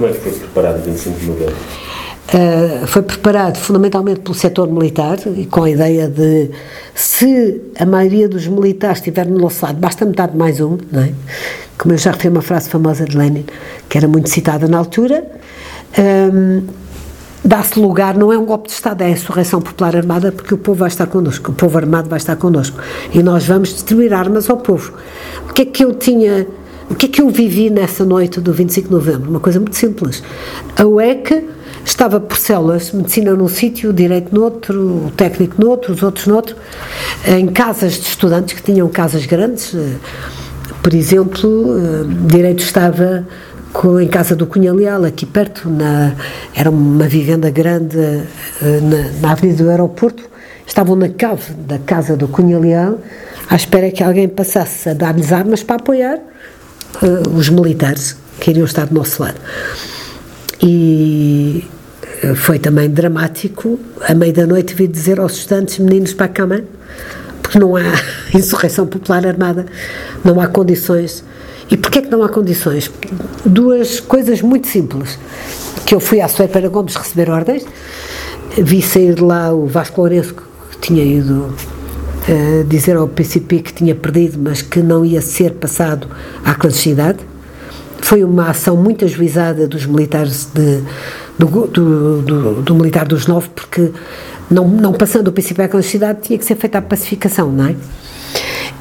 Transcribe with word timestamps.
Como 0.00 0.10
é 0.10 0.14
que 0.14 0.20
foi 0.20 0.32
preparado 0.32 0.78
o 0.78 0.82
25 0.82 1.20
de 1.20 1.26
novembro? 1.26 1.56
Uh, 2.32 2.86
foi 2.86 3.02
preparado 3.02 3.58
fundamentalmente 3.58 4.20
pelo 4.20 4.34
setor 4.34 4.72
militar 4.72 5.18
e 5.36 5.44
com 5.44 5.64
a 5.64 5.70
ideia 5.70 6.08
de 6.08 6.50
se 6.94 7.60
a 7.78 7.84
maioria 7.84 8.26
dos 8.26 8.46
militares 8.46 8.96
estiver 8.96 9.26
no 9.26 9.38
nosso 9.38 9.62
lado, 9.62 9.76
basta 9.76 10.06
metade 10.06 10.34
mais 10.34 10.58
um, 10.58 10.78
não 10.90 11.02
é? 11.02 11.12
Como 11.76 11.92
eu 11.92 11.98
já 11.98 12.12
referi 12.12 12.30
uma 12.30 12.40
frase 12.40 12.70
famosa 12.70 13.04
de 13.04 13.14
Lenin, 13.14 13.44
que 13.90 13.98
era 13.98 14.08
muito 14.08 14.30
citada 14.30 14.66
na 14.66 14.78
altura, 14.78 15.22
um, 16.32 16.62
dá-se 17.44 17.78
lugar, 17.78 18.16
não 18.16 18.32
é 18.32 18.38
um 18.38 18.46
golpe 18.46 18.68
de 18.68 18.72
Estado, 18.72 19.02
é 19.02 19.06
a 19.06 19.10
insurreição 19.10 19.60
popular 19.60 19.94
armada, 19.94 20.32
porque 20.32 20.54
o 20.54 20.58
povo 20.58 20.78
vai 20.78 20.88
estar 20.88 21.08
connosco, 21.08 21.50
o 21.50 21.54
povo 21.54 21.76
armado 21.76 22.08
vai 22.08 22.16
estar 22.16 22.36
connosco. 22.36 22.78
E 23.12 23.22
nós 23.22 23.44
vamos 23.44 23.68
distribuir 23.68 24.14
armas 24.14 24.48
ao 24.48 24.56
povo. 24.56 24.94
O 25.50 25.52
que 25.52 25.60
é 25.60 25.64
que 25.66 25.84
eu 25.84 25.92
tinha, 25.92 26.46
o 26.90 26.94
que 26.96 27.06
é 27.06 27.08
que 27.08 27.22
eu 27.22 27.30
vivi 27.30 27.70
nessa 27.70 28.04
noite 28.04 28.40
do 28.40 28.52
25 28.52 28.88
de 28.88 28.94
novembro? 28.94 29.30
Uma 29.30 29.38
coisa 29.38 29.60
muito 29.60 29.76
simples. 29.76 30.22
A 30.76 30.84
UEC 30.84 31.48
estava 31.84 32.18
por 32.18 32.36
células, 32.36 32.90
medicina 32.90 33.32
num 33.32 33.48
sítio, 33.48 33.92
direito 33.92 34.34
noutro, 34.34 35.12
técnico 35.16 35.62
noutro, 35.62 35.94
os 35.94 36.02
outros 36.02 36.26
noutro, 36.26 36.56
em 37.26 37.46
casas 37.46 37.92
de 37.92 38.00
estudantes 38.08 38.54
que 38.54 38.62
tinham 38.62 38.88
casas 38.88 39.24
grandes. 39.24 39.74
Por 40.82 40.92
exemplo, 40.92 41.76
direito 42.26 42.64
estava 42.64 43.24
em 44.02 44.08
casa 44.08 44.34
do 44.34 44.46
Cunha 44.46 44.72
Leal, 44.72 45.04
aqui 45.04 45.24
perto, 45.24 45.70
na, 45.70 46.12
era 46.56 46.68
uma 46.68 47.06
vivenda 47.06 47.50
grande 47.50 47.96
eh, 47.98 48.80
na, 48.82 49.20
na 49.20 49.32
avenida 49.32 49.62
do 49.62 49.70
aeroporto, 49.70 50.24
estavam 50.66 50.96
na 50.96 51.08
cave 51.08 51.52
da 51.52 51.78
casa 51.78 52.16
do 52.16 52.26
Cunha 52.26 52.58
Leal, 52.58 52.98
à 53.48 53.54
espera 53.54 53.90
que 53.92 54.02
alguém 54.02 54.28
passasse 54.28 54.88
a 54.88 54.94
dar-lhes 54.94 55.32
armas 55.32 55.62
para 55.62 55.76
apoiar 55.76 56.18
uh, 57.02 57.36
os 57.36 57.48
militares 57.48 58.16
que 58.40 58.50
iriam 58.50 58.64
estar 58.64 58.86
do 58.86 58.94
nosso 58.94 59.22
lado. 59.22 59.38
E 60.62 61.64
eh, 62.22 62.34
foi 62.34 62.58
também 62.58 62.88
dramático, 62.88 63.78
à 64.06 64.14
meia 64.14 64.32
da 64.32 64.46
noite 64.46 64.74
vi 64.74 64.86
dizer 64.86 65.18
aos 65.18 65.34
estudantes, 65.34 65.78
meninos 65.78 66.12
para 66.12 66.26
a 66.26 66.28
cama, 66.28 66.60
porque 67.42 67.58
não 67.58 67.76
há 67.76 67.82
insurreição 68.34 68.86
popular 68.86 69.26
armada, 69.26 69.66
não 70.24 70.40
há 70.40 70.46
condições 70.46 71.24
e 71.70 71.76
porquê 71.76 72.00
é 72.00 72.02
que 72.02 72.10
não 72.10 72.22
há 72.22 72.28
condições? 72.28 72.90
Duas 73.46 74.00
coisas 74.00 74.42
muito 74.42 74.66
simples. 74.66 75.18
Que 75.86 75.94
eu 75.94 76.00
fui 76.00 76.20
à 76.20 76.28
Soeira 76.28 76.52
para 76.52 76.68
Gomes 76.68 76.96
receber 76.96 77.30
ordens, 77.30 77.64
vi 78.58 78.82
sair 78.82 79.14
de 79.14 79.22
lá 79.22 79.52
o 79.52 79.66
Vasco 79.66 80.00
Lourenço, 80.00 80.34
que 80.34 80.78
tinha 80.80 81.04
ido 81.04 81.54
uh, 82.28 82.64
dizer 82.64 82.96
ao 82.96 83.08
PCP 83.08 83.60
que 83.60 83.72
tinha 83.72 83.94
perdido, 83.94 84.38
mas 84.38 84.62
que 84.62 84.80
não 84.80 85.04
ia 85.04 85.20
ser 85.20 85.52
passado 85.52 86.08
à 86.44 86.54
clandestinidade. 86.54 87.18
Foi 88.00 88.24
uma 88.24 88.50
ação 88.50 88.76
muito 88.76 89.04
ajuizada 89.04 89.68
dos 89.68 89.86
militares 89.86 90.48
de, 90.52 90.82
do, 91.38 91.66
do, 91.66 92.22
do, 92.22 92.62
do 92.62 92.74
militar 92.74 93.06
dos 93.06 93.26
nove, 93.26 93.48
porque 93.54 93.90
não, 94.50 94.66
não 94.66 94.92
passando 94.92 95.28
o 95.28 95.32
PCP 95.32 95.62
à 95.62 95.68
clandestinidade 95.68 96.20
tinha 96.22 96.38
que 96.38 96.44
ser 96.44 96.56
feita 96.56 96.78
a 96.78 96.82
pacificação, 96.82 97.52
não 97.52 97.66
é? 97.66 97.76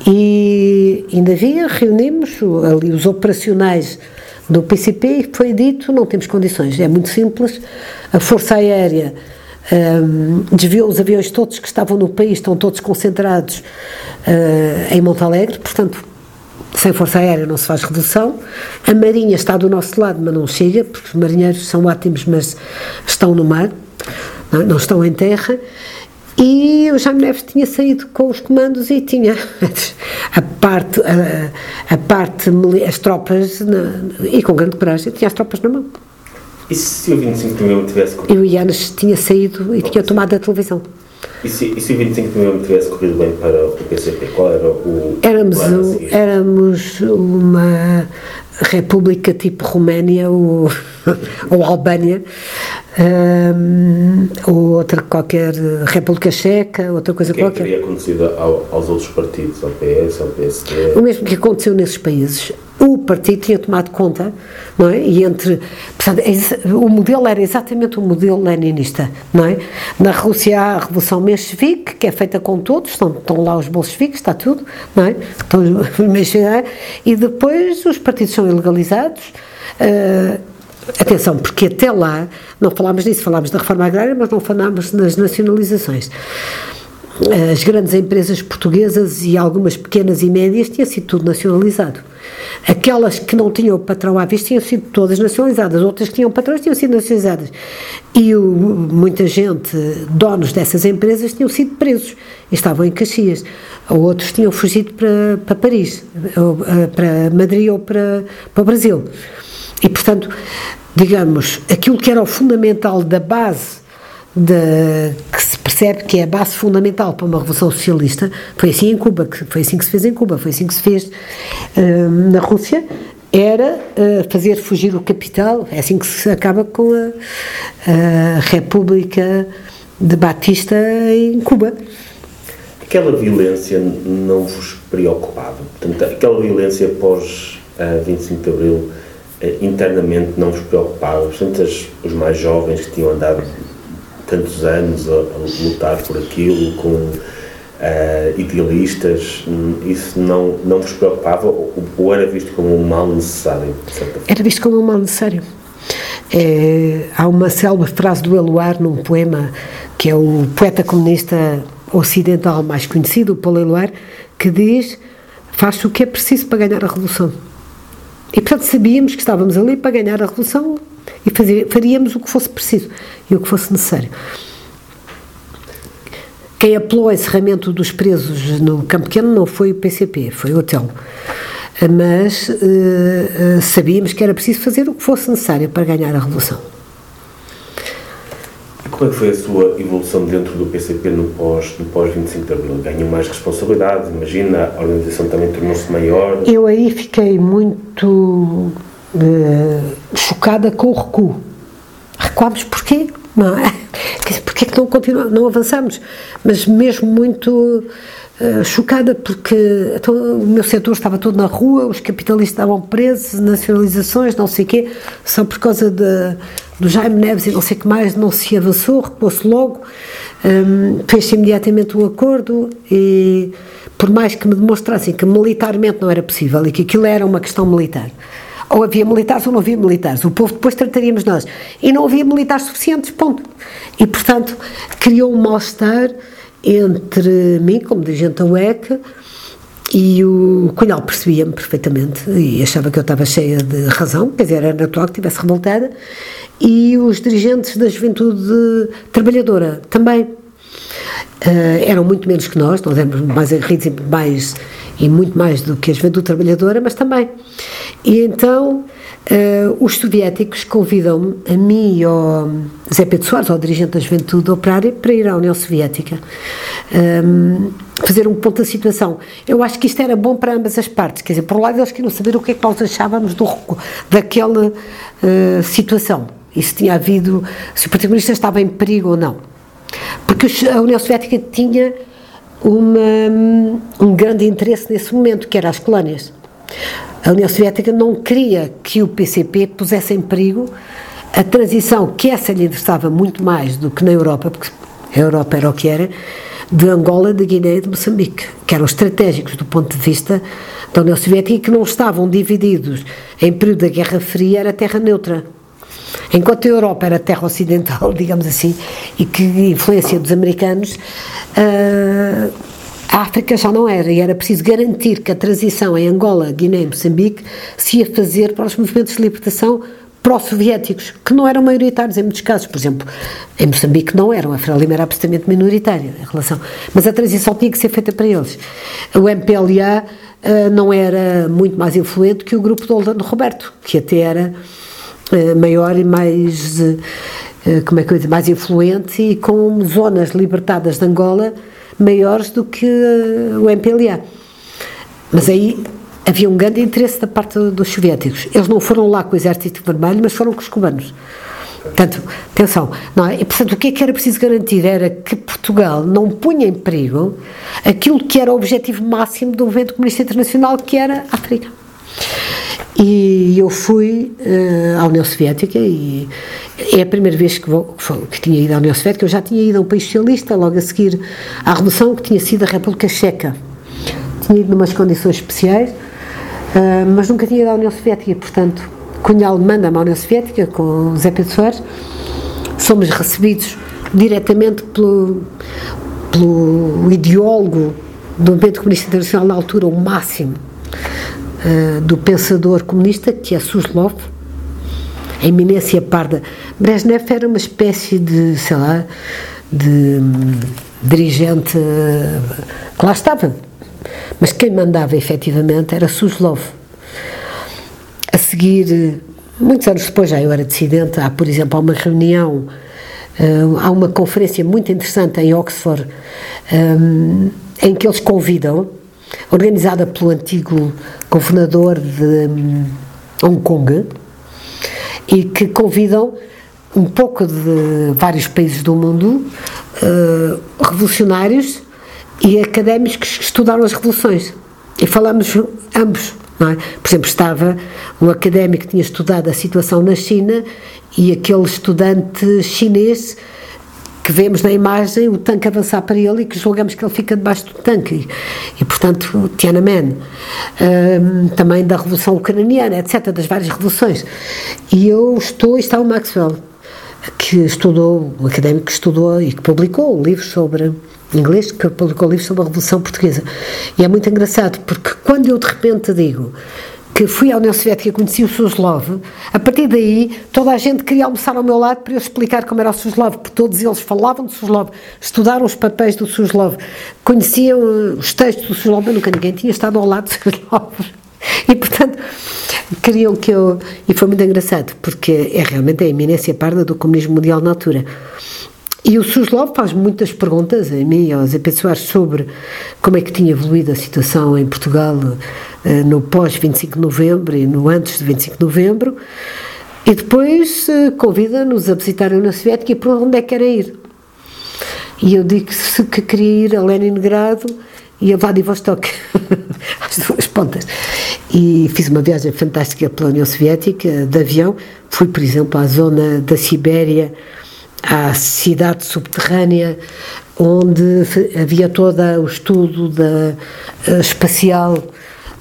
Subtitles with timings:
[0.08, 2.40] E ainda havia, reunimos
[2.72, 4.00] ali os operacionais
[4.50, 6.80] do PCP e foi dito: não temos condições.
[6.80, 7.62] É muito simples.
[8.12, 9.14] A Força Aérea
[9.72, 15.60] um, desviou os aviões todos que estavam no país, estão todos concentrados uh, em Montalegre,
[15.60, 16.04] portanto,
[16.76, 18.40] sem Força Aérea não se faz redução.
[18.88, 22.56] A Marinha está do nosso lado, mas não chega, porque os marinheiros são ótimos, mas
[23.06, 23.72] estão no mar,
[24.52, 25.58] não, não estão em terra.
[26.38, 29.36] E o Jaime Neves tinha saído com os comandos e tinha
[30.34, 32.50] a parte, a, a parte,
[32.88, 35.86] as tropas, na, e com grande coragem, tinha as tropas na mão.
[36.70, 38.36] E se o 25 de novembro tivesse corrido?
[38.36, 40.82] Eu e Anas tinha saído e tinha tomado a televisão.
[41.44, 44.28] E se, e se o 25 de novembro tivesse corrido bem para o PCP?
[44.36, 45.18] Qual era o.
[45.22, 48.08] Éramos, um, éramos uma
[48.62, 50.70] república tipo Roménia ou,
[51.50, 52.22] ou Albânia,
[53.00, 55.54] um, ou outra qualquer
[55.86, 57.62] República Checa, outra coisa o que qualquer.
[57.62, 60.94] O que teria acontecido ao, aos outros partidos, ao PS, ao PSD?
[60.96, 62.52] O mesmo que aconteceu nesses países.
[62.94, 64.34] O partido tinha tomado conta,
[64.78, 65.00] não é?
[65.00, 65.60] E entre.
[65.98, 66.22] Portanto,
[66.66, 69.60] o modelo era exatamente o modelo leninista, não é?
[70.00, 73.68] Na Rússia há a Revolução Menchevique, que é feita com todos, estão, estão lá os
[73.68, 75.16] bolcheviques, está tudo, não é?
[75.38, 75.62] Estão,
[77.06, 79.22] e depois os partidos são ilegalizados.
[79.80, 80.40] Uh,
[81.00, 82.28] Atenção, porque até lá
[82.60, 86.10] não falámos disso, falámos da reforma agrária, mas não falámos das nacionalizações.
[87.52, 92.00] As grandes empresas portuguesas e algumas pequenas e médias tinham sido tudo nacionalizado.
[92.68, 96.62] Aquelas que não tinham patrão à vista tinham sido todas nacionalizadas, outras que tinham patrões
[96.62, 97.52] tinham sido nacionalizadas.
[98.14, 99.76] E o, muita gente,
[100.10, 102.16] donos dessas empresas, tinham sido presos
[102.52, 103.44] e estavam em Caxias.
[103.90, 106.04] Ou outros tinham fugido para, para Paris,
[106.38, 108.24] ou, eh, para Madrid ou para,
[108.54, 109.04] para o Brasil.
[109.82, 110.30] E, portanto,
[110.96, 113.80] digamos, aquilo que era o fundamental da base
[114.36, 115.14] de,
[115.80, 119.62] percebe que é a base fundamental para uma revolução socialista, foi assim em Cuba, foi
[119.62, 122.84] assim que se fez em Cuba, foi assim que se fez uh, na Rússia,
[123.32, 127.12] era uh, fazer fugir o capital, é assim que se acaba com a,
[127.90, 129.48] a República
[130.02, 130.76] de Batista
[131.14, 131.74] em Cuba.
[132.82, 135.60] Aquela violência não vos preocupava?
[135.80, 138.92] Portanto, aquela violência pós uh, 25 de Abril
[139.40, 141.64] eh, internamente não vos preocupava, portanto,
[142.04, 143.42] os mais jovens que tinham andado
[144.30, 150.94] tantos anos a, a lutar por aquilo, com uh, idealistas, hum, isso não, não vos
[150.94, 153.74] preocupava ou, era visto como um mal necessário?
[154.28, 155.42] Era visto como um mal necessário.
[156.32, 159.52] É, há uma célebre frase do Eluard num poema
[159.98, 163.94] que é o poeta comunista ocidental mais conhecido, o Paulo Eluard,
[164.38, 165.00] que diz:
[165.52, 167.32] Faz o que é preciso para ganhar a revolução.
[168.32, 170.78] E, portanto, sabíamos que estávamos ali para ganhar a revolução
[171.26, 172.90] e faríamos o que fosse preciso
[173.30, 174.10] e o que fosse necessário.
[176.58, 180.60] Quem apelou ao encerramento dos presos no Campo Pequeno não foi o PCP, foi o
[180.60, 180.90] hotel.
[181.90, 186.20] Mas uh, uh, sabíamos que era preciso fazer o que fosse necessário para ganhar a
[186.20, 186.60] revolução.
[188.92, 192.46] Como é que foi a sua evolução dentro do PCP no pós, no pós 25
[192.46, 192.76] de Abril?
[192.84, 196.44] Ganhou mais responsabilidade, imagina, a organização também tornou-se maior?
[196.46, 198.74] Eu aí fiquei muito
[199.16, 201.42] uh, chocada com o recuo.
[202.18, 203.08] Recuámos porquê?
[203.36, 203.74] Não é?
[204.46, 206.02] Porquê que não, continuamos, não avançamos?
[206.44, 207.86] Mas mesmo muito
[208.42, 209.56] uh, chocada porque
[209.96, 214.66] então, o meu setor estava todo na rua, os capitalistas estavam presos, nacionalizações, não sei
[214.66, 214.92] o quê,
[215.24, 216.36] só por causa de,
[216.80, 219.82] do Jaime Neves e não sei o que mais, não se avançou, recuou-se logo,
[220.44, 223.52] um, fez-se imediatamente um acordo e
[223.98, 227.40] por mais que me demonstrassem que militarmente não era possível e que aquilo era uma
[227.40, 228.10] questão militar,
[228.70, 230.24] ou havia militares ou não havia militares.
[230.24, 231.46] O povo depois trataríamos nós.
[231.82, 233.44] E não havia militares suficientes, ponto.
[234.00, 234.56] E, portanto,
[235.00, 236.12] criou um mal-estar
[236.64, 239.00] entre mim, como dirigente da UEC,
[239.94, 244.64] e o Cunhal percebia-me perfeitamente e achava que eu estava cheia de razão, quer dizer,
[244.64, 245.90] era natural que estivesse revoltada,
[246.62, 250.24] e os dirigentes da juventude trabalhadora também.
[251.46, 254.56] Uh, eram muito menos que nós, nós éramos mais aguerridos e mais
[255.00, 257.30] e muito mais do que a juventude trabalhadora, mas também.
[258.04, 258.84] E então
[259.32, 262.50] uh, os soviéticos convidam-me, a mim e ao
[262.94, 266.20] Zé Pedro Soares, ao dirigente da juventude operária, para ir à União Soviética.
[266.94, 267.72] Um,
[268.06, 269.20] fazer um ponto da situação.
[269.48, 271.78] Eu acho que isto era bom para ambas as partes, quer dizer, por um lado
[271.78, 273.48] eles queriam saber o que é que nós achávamos do,
[274.10, 277.44] daquela uh, situação, e se tinha havido,
[277.76, 279.38] se o Partido Comunista estava em perigo ou não.
[280.26, 281.94] Porque a União Soviética tinha
[282.64, 286.34] uma, um grande interesse nesse momento, que era as colónias.
[287.26, 290.70] A União Soviética não queria que o PCP pusesse em perigo
[291.34, 294.72] a transição, que essa lhe interessava muito mais do que na Europa, porque
[295.16, 296.10] a Europa era o que era,
[296.72, 300.42] de Angola, de Guiné e de Moçambique, que eram estratégicos do ponto de vista
[300.94, 303.04] da União Soviética e que não estavam divididos
[303.42, 305.44] em período da Guerra Fria, era terra neutra.
[306.34, 308.76] Enquanto a Europa era terra ocidental, digamos assim,
[309.18, 312.52] e que influência dos americanos, uh,
[313.12, 316.82] a África já não era, e era preciso garantir que a transição em Angola, Guiné
[316.82, 317.44] e Moçambique
[317.76, 319.82] se ia fazer para os movimentos de libertação
[320.22, 322.68] pró-soviéticos, que não eram maioritários em muitos casos.
[322.68, 323.08] Por exemplo,
[323.58, 326.60] em Moçambique não eram, a Frelimo era absolutamente minoritária em relação.
[326.94, 328.60] Mas a transição tinha que ser feita para eles.
[329.16, 330.04] O MPLA
[330.44, 334.54] uh, não era muito mais influente que o grupo do Aldano Roberto, que até era
[335.58, 336.80] maior e mais.
[336.80, 336.98] Uh,
[337.86, 341.54] como é que eu digo, mais influente e com zonas libertadas de Angola
[342.00, 342.86] maiores do que
[343.62, 344.22] o MPLA.
[345.32, 345.84] Mas aí
[346.26, 348.48] havia um grande interesse da parte dos soviéticos.
[348.54, 351.14] Eles não foram lá com o exército vermelho, mas foram com os cubanos.
[351.82, 352.22] Portanto,
[352.52, 353.36] atenção, não é?
[353.36, 356.74] E, portanto, o que é que era preciso garantir era que Portugal não punha em
[356.74, 357.38] perigo
[357.86, 361.79] aquilo que era o objetivo máximo do movimento comunista internacional, que era a África.
[362.98, 366.28] E eu fui uh, à União Soviética e
[366.94, 367.96] é a primeira vez que, vou,
[368.30, 369.26] que, tinha ido à União Soviética.
[369.26, 371.20] Eu já tinha ido a um país socialista, logo a seguir
[371.64, 373.56] à Revolução, que tinha sido a República Checa.
[374.42, 375.92] Tinha ido numas condições especiais
[376.70, 378.88] Uh, mas nunca tinha ido à União Soviética, portanto,
[379.24, 381.82] Cunhal manda-me à União Soviética com Zé Pedro Soares,
[382.78, 383.76] somos recebidos
[384.14, 385.42] diretamente pelo,
[386.32, 387.96] pelo ideólogo
[388.38, 390.54] do movimento comunista internacional na altura, o máximo
[391.66, 394.16] uh, do pensador comunista, que é Suslov,
[395.42, 396.42] a eminência parda.
[396.80, 399.06] Brezhnev era uma espécie de, sei lá,
[399.72, 400.60] de um,
[401.02, 401.78] dirigente
[402.98, 403.56] que lá estava,
[404.40, 406.60] mas quem mandava efetivamente era Suslov.
[408.32, 409.22] A seguir,
[409.60, 412.68] muitos anos depois, já eu era dissidente, há, por exemplo, há uma reunião,
[413.40, 416.06] uh, há uma conferência muito interessante em Oxford,
[416.72, 417.50] um,
[417.82, 418.99] em que eles convidam,
[419.52, 420.92] organizada pelo antigo
[421.30, 422.86] governador de um,
[423.44, 424.06] Hong Kong,
[425.28, 426.34] e que convidam
[426.96, 429.46] um pouco de vários países do mundo,
[430.02, 431.82] uh, revolucionários,
[432.42, 434.54] e académicos que estudaram as revoluções.
[435.02, 435.56] E falamos
[435.96, 436.34] ambos.
[436.62, 436.76] É?
[437.02, 437.78] Por exemplo, estava
[438.22, 440.64] um académico que tinha estudado a situação na China
[441.18, 443.38] e aquele estudante chinês
[444.30, 447.36] que vemos na imagem o tanque avançar para ele e que julgamos que ele fica
[447.36, 448.28] debaixo do tanque.
[448.80, 450.18] E, portanto, Tiananmen.
[450.80, 454.24] Um, também da Revolução Ucraniana, etc., das várias revoluções.
[454.94, 456.58] E eu estou, e está o Maxwell,
[457.40, 460.94] que estudou, um académico que estudou e que publicou um livro sobre
[461.34, 463.42] inglês, que publicou livros sobre a Revolução Portuguesa.
[463.98, 466.54] E é muito engraçado, porque quando eu de repente digo
[467.20, 469.20] que fui à União Soviética e conheci o Suslov,
[469.52, 472.80] a partir daí toda a gente queria almoçar ao meu lado para eu explicar como
[472.80, 476.78] era o Suslov, porque todos eles falavam de Suslov, estudaram os papéis do Suslov,
[477.22, 477.78] conheciam
[478.18, 480.94] os textos do Suslov, mas nunca ninguém tinha estado ao lado do Suslov.
[481.70, 482.18] E, portanto,
[483.02, 483.80] queriam que eu.
[484.08, 488.04] E foi muito engraçado, porque é realmente a eminência parda do comunismo mundial na altura.
[489.04, 492.48] E o Suslov faz muitas perguntas a mim aos pessoas sobre
[493.02, 495.18] como é que tinha evoluído a situação em Portugal
[495.86, 499.16] eh, no pós-25 de novembro e no antes de 25 de novembro,
[500.06, 503.64] e depois eh, convida-nos a visitar a União Soviética e para onde é que era
[503.64, 503.96] ir.
[505.22, 507.66] E eu digo-se que queria ir a Leningrado
[508.22, 509.10] e a Vladivostok,
[510.02, 510.86] às duas pontas.
[511.54, 514.76] E fiz uma viagem fantástica pela União Soviética, de avião.
[515.10, 517.34] Fui, por exemplo, à zona da Sibéria,
[518.04, 519.98] à cidade subterrânea,
[520.58, 521.24] onde
[521.60, 523.56] havia todo o estudo da,
[524.08, 524.98] uh, espacial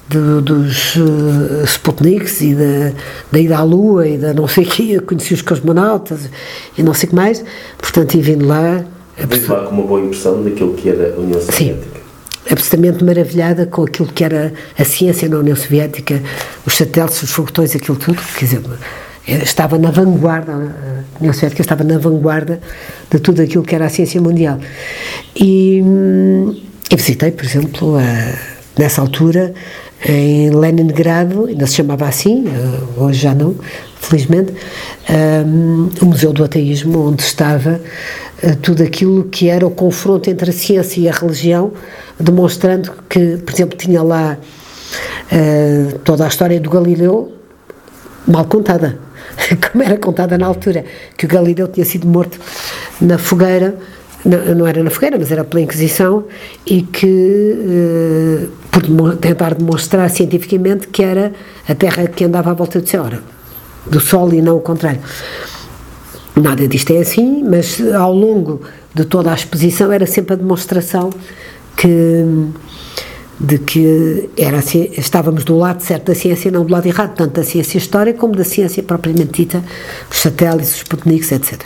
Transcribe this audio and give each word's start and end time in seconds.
de, 0.08 0.40
dos 0.40 0.96
uh, 0.96 1.64
Sputniks 1.64 2.40
e 2.40 2.54
da, 2.54 2.92
da 3.30 3.38
ida 3.38 3.58
à 3.58 3.62
Lua 3.62 4.08
e 4.08 4.18
da 4.18 4.32
não 4.32 4.48
sei 4.48 4.64
o 4.64 4.68
quê, 4.68 5.00
conheci 5.00 5.34
os 5.34 5.42
cosmonautas 5.42 6.28
e 6.76 6.82
não 6.82 6.94
sei 6.94 7.06
o 7.06 7.10
que 7.10 7.16
mais. 7.16 7.44
Portanto, 7.76 8.14
e 8.14 8.20
vindo 8.20 8.46
lá. 8.46 8.84
Vim 9.16 9.46
lá 9.46 9.64
com 9.64 9.74
uma 9.74 9.86
boa 9.86 10.00
impressão 10.00 10.42
daquilo 10.42 10.74
que 10.74 10.88
era 10.88 11.14
a 11.14 11.20
União 11.20 11.40
Soviética. 11.40 11.82
Sim 11.92 11.98
absolutamente 12.50 13.04
maravilhada 13.04 13.66
com 13.66 13.82
aquilo 13.82 14.08
que 14.08 14.24
era 14.24 14.52
a 14.78 14.84
ciência 14.84 15.28
na 15.28 15.38
União 15.38 15.56
Soviética, 15.56 16.22
os 16.66 16.76
satélites, 16.76 17.22
os 17.22 17.30
foguetões, 17.30 17.76
aquilo 17.76 17.98
tudo, 17.98 18.20
quer 18.34 18.44
dizer, 18.46 18.62
estava 19.28 19.78
na 19.78 19.90
vanguarda, 19.90 20.52
a 20.52 21.18
União 21.18 21.32
Soviética 21.32 21.62
estava 21.62 21.84
na 21.84 21.98
vanguarda 21.98 22.60
de 23.10 23.18
tudo 23.18 23.42
aquilo 23.42 23.62
que 23.62 23.74
era 23.74 23.86
a 23.86 23.88
ciência 23.88 24.20
mundial. 24.20 24.58
E, 25.36 25.82
e 26.90 26.96
visitei, 26.96 27.30
por 27.30 27.44
exemplo, 27.44 27.96
a, 27.96 28.02
nessa 28.78 29.00
altura, 29.00 29.52
em 30.06 30.50
Leningrado, 30.50 31.46
ainda 31.46 31.66
se 31.66 31.74
chamava 31.74 32.06
assim, 32.06 32.44
hoje 32.96 33.20
já 33.20 33.34
não, 33.34 33.56
felizmente, 34.00 34.52
um, 35.44 35.88
o 36.00 36.06
Museu 36.06 36.32
do 36.32 36.44
Ateísmo, 36.44 37.08
onde 37.08 37.22
estava 37.22 37.80
uh, 38.42 38.56
tudo 38.62 38.82
aquilo 38.82 39.24
que 39.24 39.48
era 39.48 39.66
o 39.66 39.70
confronto 39.70 40.30
entre 40.30 40.50
a 40.50 40.52
ciência 40.52 41.00
e 41.00 41.08
a 41.08 41.12
religião, 41.12 41.72
demonstrando 42.18 42.92
que, 43.08 43.38
por 43.38 43.52
exemplo, 43.52 43.76
tinha 43.76 44.02
lá 44.02 44.38
uh, 45.32 45.98
toda 46.00 46.24
a 46.24 46.28
história 46.28 46.60
do 46.60 46.70
Galileu 46.70 47.32
mal 48.26 48.44
contada, 48.44 48.98
como 49.70 49.84
era 49.84 49.96
contada 49.96 50.36
na 50.36 50.46
altura, 50.46 50.84
que 51.16 51.26
o 51.26 51.28
Galileu 51.28 51.68
tinha 51.68 51.84
sido 51.84 52.06
morto 52.06 52.38
na 53.00 53.18
fogueira 53.18 53.78
não, 54.24 54.54
não, 54.54 54.66
era 54.66 54.82
na 54.82 54.90
fogueira, 54.90 55.16
mas 55.18 55.30
era 55.30 55.44
pela 55.44 55.62
Inquisição, 55.62 56.24
e 56.66 56.82
que, 56.82 57.56
eh, 57.56 58.46
por 58.70 59.16
tentar 59.16 59.54
demonstrar 59.54 60.10
cientificamente 60.10 60.88
que 60.88 61.02
era 61.02 61.32
a 61.68 61.74
Terra 61.74 62.06
que 62.06 62.24
andava 62.24 62.50
à 62.50 62.54
volta 62.54 62.80
do 62.80 62.88
céu, 62.88 63.08
do 63.86 64.00
Sol 64.00 64.32
e 64.34 64.42
não 64.42 64.56
o 64.56 64.60
contrário. 64.60 65.00
Nada 66.34 66.66
disto 66.66 66.92
é 66.92 66.98
assim, 66.98 67.44
mas 67.44 67.80
ao 67.94 68.12
longo 68.12 68.60
de 68.94 69.04
toda 69.04 69.30
a 69.30 69.34
exposição 69.34 69.92
era 69.92 70.06
sempre 70.06 70.34
a 70.34 70.36
demonstração 70.36 71.10
que 71.76 72.24
de 73.40 73.58
que 73.58 74.30
era 74.36 74.58
estávamos 74.58 75.44
do 75.44 75.56
lado 75.56 75.82
certo 75.82 76.06
da 76.06 76.14
ciência 76.14 76.48
e 76.48 76.50
não 76.50 76.64
do 76.64 76.72
lado 76.72 76.86
errado, 76.86 77.14
tanto 77.14 77.34
da 77.34 77.44
ciência 77.44 77.78
histórica 77.78 78.18
como 78.18 78.34
da 78.34 78.44
ciência 78.44 78.82
propriamente 78.82 79.42
dita, 79.42 79.62
os 80.10 80.18
satélites, 80.18 80.70
os 80.70 80.76
Sputniks, 80.78 81.30
etc. 81.30 81.62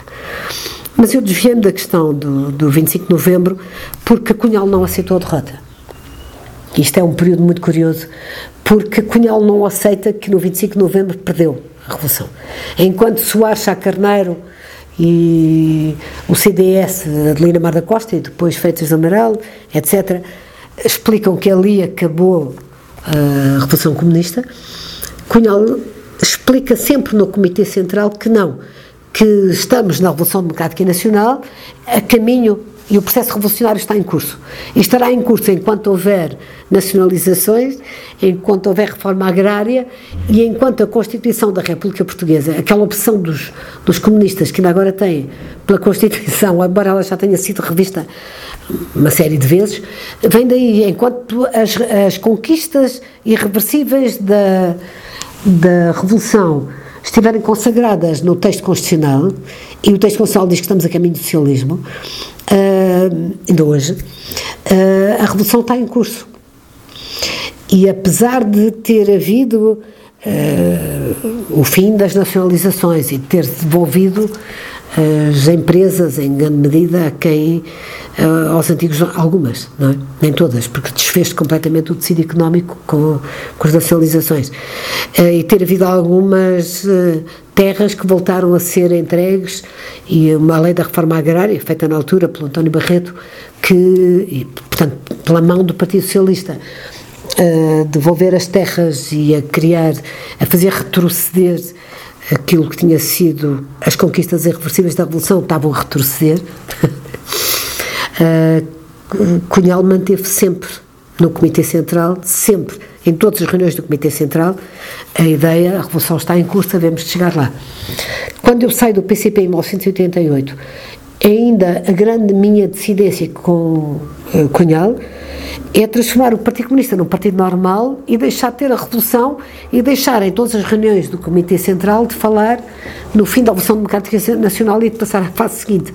Mas 0.95 1.13
eu 1.13 1.21
desviei-me 1.21 1.61
da 1.61 1.71
questão 1.71 2.13
do, 2.13 2.51
do 2.51 2.69
25 2.69 3.07
de 3.07 3.11
novembro 3.11 3.57
porque 4.05 4.33
Cunhal 4.33 4.67
não 4.67 4.83
aceitou 4.83 5.17
a 5.17 5.19
derrota. 5.19 5.59
Isto 6.77 6.99
é 6.99 7.03
um 7.03 7.13
período 7.13 7.43
muito 7.43 7.61
curioso, 7.61 8.07
porque 8.63 9.01
Cunhal 9.01 9.41
não 9.41 9.65
aceita 9.65 10.13
que 10.13 10.29
no 10.29 10.37
25 10.37 10.73
de 10.73 10.79
novembro 10.79 11.17
perdeu 11.17 11.61
a 11.87 11.91
Revolução. 11.91 12.29
Enquanto 12.77 13.19
Soares 13.19 13.59
Sá 13.59 13.75
Carneiro 13.75 14.37
e 14.99 15.95
o 16.27 16.35
CDS, 16.35 17.05
Adelina 17.31 17.59
Mar 17.59 17.73
da 17.73 17.81
Costa 17.81 18.15
e 18.15 18.19
depois 18.19 18.55
Feitas 18.55 18.87
de 18.87 18.93
Amaral, 18.93 19.35
etc., 19.73 20.23
explicam 20.83 21.35
que 21.37 21.49
ali 21.49 21.83
acabou 21.83 22.55
a 23.05 23.59
Revolução 23.59 23.93
Comunista, 23.93 24.43
Cunhal 25.27 25.79
explica 26.21 26.75
sempre 26.75 27.15
no 27.15 27.27
Comitê 27.27 27.65
Central 27.65 28.09
que 28.09 28.29
não, 28.29 28.59
que 29.11 29.25
estamos 29.51 29.99
na 29.99 30.09
Revolução 30.09 30.41
Democrática 30.41 30.85
Nacional 30.85 31.41
a 31.85 32.01
caminho 32.01 32.59
e 32.89 32.97
o 32.97 33.01
processo 33.01 33.33
revolucionário 33.33 33.79
está 33.79 33.95
em 33.95 34.03
curso. 34.03 34.39
E 34.75 34.81
estará 34.81 35.11
em 35.11 35.21
curso 35.21 35.49
enquanto 35.51 35.87
houver 35.87 36.37
nacionalizações, 36.69 37.79
enquanto 38.21 38.67
houver 38.67 38.89
reforma 38.89 39.27
agrária 39.27 39.87
e 40.29 40.43
enquanto 40.43 40.83
a 40.83 40.87
Constituição 40.87 41.51
da 41.51 41.61
República 41.61 42.03
Portuguesa, 42.03 42.57
aquela 42.57 42.83
opção 42.83 43.21
dos, 43.21 43.51
dos 43.85 43.99
comunistas 43.99 44.51
que 44.51 44.59
ainda 44.59 44.69
agora 44.69 44.91
têm 44.91 45.29
pela 45.65 45.79
Constituição, 45.79 46.63
embora 46.63 46.89
ela 46.89 47.03
já 47.03 47.15
tenha 47.15 47.37
sido 47.37 47.61
revista 47.61 48.05
uma 48.95 49.11
série 49.11 49.37
de 49.37 49.47
vezes, 49.47 49.81
vem 50.21 50.47
daí, 50.47 50.83
enquanto 50.83 51.45
as, 51.47 51.77
as 52.07 52.17
conquistas 52.17 53.01
irreversíveis 53.25 54.17
da, 54.17 54.75
da 55.45 55.91
Revolução 55.91 56.69
estiverem 57.03 57.41
consagradas 57.41 58.21
no 58.21 58.35
texto 58.35 58.63
constitucional, 58.63 59.31
e 59.83 59.89
o 59.91 59.97
texto 59.97 60.17
constitucional 60.17 60.47
diz 60.47 60.59
que 60.59 60.65
estamos 60.65 60.85
a 60.85 60.89
caminho 60.89 61.13
do 61.13 61.19
socialismo, 61.19 61.75
uh, 61.75 63.33
ainda 63.47 63.63
hoje, 63.63 63.93
uh, 63.93 65.21
a 65.21 65.25
revolução 65.25 65.61
está 65.61 65.75
em 65.75 65.85
curso. 65.85 66.27
E 67.69 67.89
apesar 67.89 68.43
de 68.43 68.71
ter 68.71 69.11
havido 69.11 69.81
uh, 70.25 71.59
o 71.59 71.63
fim 71.63 71.97
das 71.97 72.15
nacionalizações 72.15 73.11
e 73.11 73.17
ter 73.17 73.45
devolvido 73.45 74.29
as 75.31 75.47
empresas, 75.47 76.19
em 76.19 76.35
grande 76.35 76.57
medida, 76.57 77.07
a 77.07 77.11
quem, 77.11 77.63
uh, 78.19 78.51
aos 78.53 78.69
antigos, 78.69 79.01
algumas, 79.15 79.69
não 79.77 79.91
é? 79.91 79.95
nem 80.21 80.33
todas, 80.33 80.67
porque 80.67 80.91
desfez 80.91 81.33
completamente 81.33 81.91
o 81.91 81.95
tecido 81.95 82.21
económico 82.21 82.77
com, 82.85 83.19
com 83.57 83.67
as 83.67 83.73
nacionalizações. 83.73 84.49
Uh, 85.17 85.27
e 85.31 85.43
ter 85.43 85.63
havido 85.63 85.85
algumas 85.85 86.83
uh, 86.83 87.23
terras 87.55 87.93
que 87.93 88.05
voltaram 88.05 88.53
a 88.53 88.59
ser 88.59 88.91
entregues, 88.91 89.63
e 90.07 90.33
uma 90.35 90.59
lei 90.59 90.73
da 90.73 90.83
reforma 90.83 91.17
agrária, 91.17 91.59
feita 91.59 91.87
na 91.87 91.95
altura 91.95 92.27
pelo 92.27 92.47
António 92.47 92.71
Barreto, 92.71 93.13
que, 93.61 93.73
e, 93.73 94.47
portanto, 94.69 95.15
pela 95.23 95.41
mão 95.41 95.63
do 95.63 95.73
Partido 95.73 96.03
Socialista, 96.03 96.59
devolver 97.89 98.35
as 98.35 98.45
terras 98.45 99.11
e 99.11 99.33
a 99.33 99.41
criar, 99.41 99.93
a 100.39 100.45
fazer 100.45 100.71
retroceder 100.71 101.59
aquilo 102.31 102.69
que 102.69 102.77
tinha 102.77 102.99
sido 102.99 103.65
as 103.81 103.95
conquistas 103.95 104.45
irreversíveis 104.45 104.93
da 104.93 105.03
Revolução 105.03 105.39
estavam 105.39 105.73
a 105.73 105.79
retroceder. 105.79 106.39
uh, 108.19 109.41
Cunhal 109.49 109.83
manteve 109.83 110.25
sempre 110.25 110.69
no 111.19 111.29
Comitê 111.29 111.63
Central, 111.63 112.17
sempre, 112.23 112.79
em 113.05 113.13
todas 113.13 113.41
as 113.41 113.47
reuniões 113.47 113.75
do 113.75 113.83
Comitê 113.83 114.09
Central, 114.09 114.55
a 115.17 115.23
ideia, 115.23 115.77
a 115.77 115.81
Revolução 115.81 116.17
está 116.17 116.37
em 116.37 116.43
curso, 116.43 116.71
devemos 116.71 117.03
chegar 117.03 117.35
lá. 117.35 117.51
Quando 118.41 118.63
eu 118.63 118.71
saio 118.71 118.95
do 118.95 119.03
PCP 119.03 119.41
em 119.41 119.47
1988, 119.47 120.57
ainda 121.23 121.83
a 121.87 121.91
grande 121.91 122.33
minha 122.33 122.67
dissidência 122.67 123.29
com 123.29 123.99
uh, 124.33 124.49
Cunhal 124.51 124.95
é 125.73 125.87
transformar 125.87 126.33
o 126.33 126.37
Partido 126.37 126.67
Comunista 126.67 126.95
num 126.95 127.05
partido 127.05 127.37
normal 127.37 127.99
e 128.07 128.17
deixar 128.17 128.51
de 128.51 128.57
ter 128.57 128.71
a 128.71 128.75
revolução 128.75 129.37
e 129.71 129.81
deixar 129.81 130.21
em 130.21 130.31
todas 130.31 130.53
as 130.55 130.63
reuniões 130.63 131.09
do 131.09 131.17
Comitê 131.17 131.57
Central 131.57 132.05
de 132.05 132.13
falar 132.13 132.59
no 133.13 133.25
fim 133.25 133.43
da 133.43 133.51
Revolução 133.51 133.77
Democrática 133.77 134.35
Nacional 134.35 134.81
e 134.83 134.89
de 134.89 134.97
passar 134.97 135.23
à 135.23 135.31
fase 135.31 135.59
seguinte. 135.59 135.93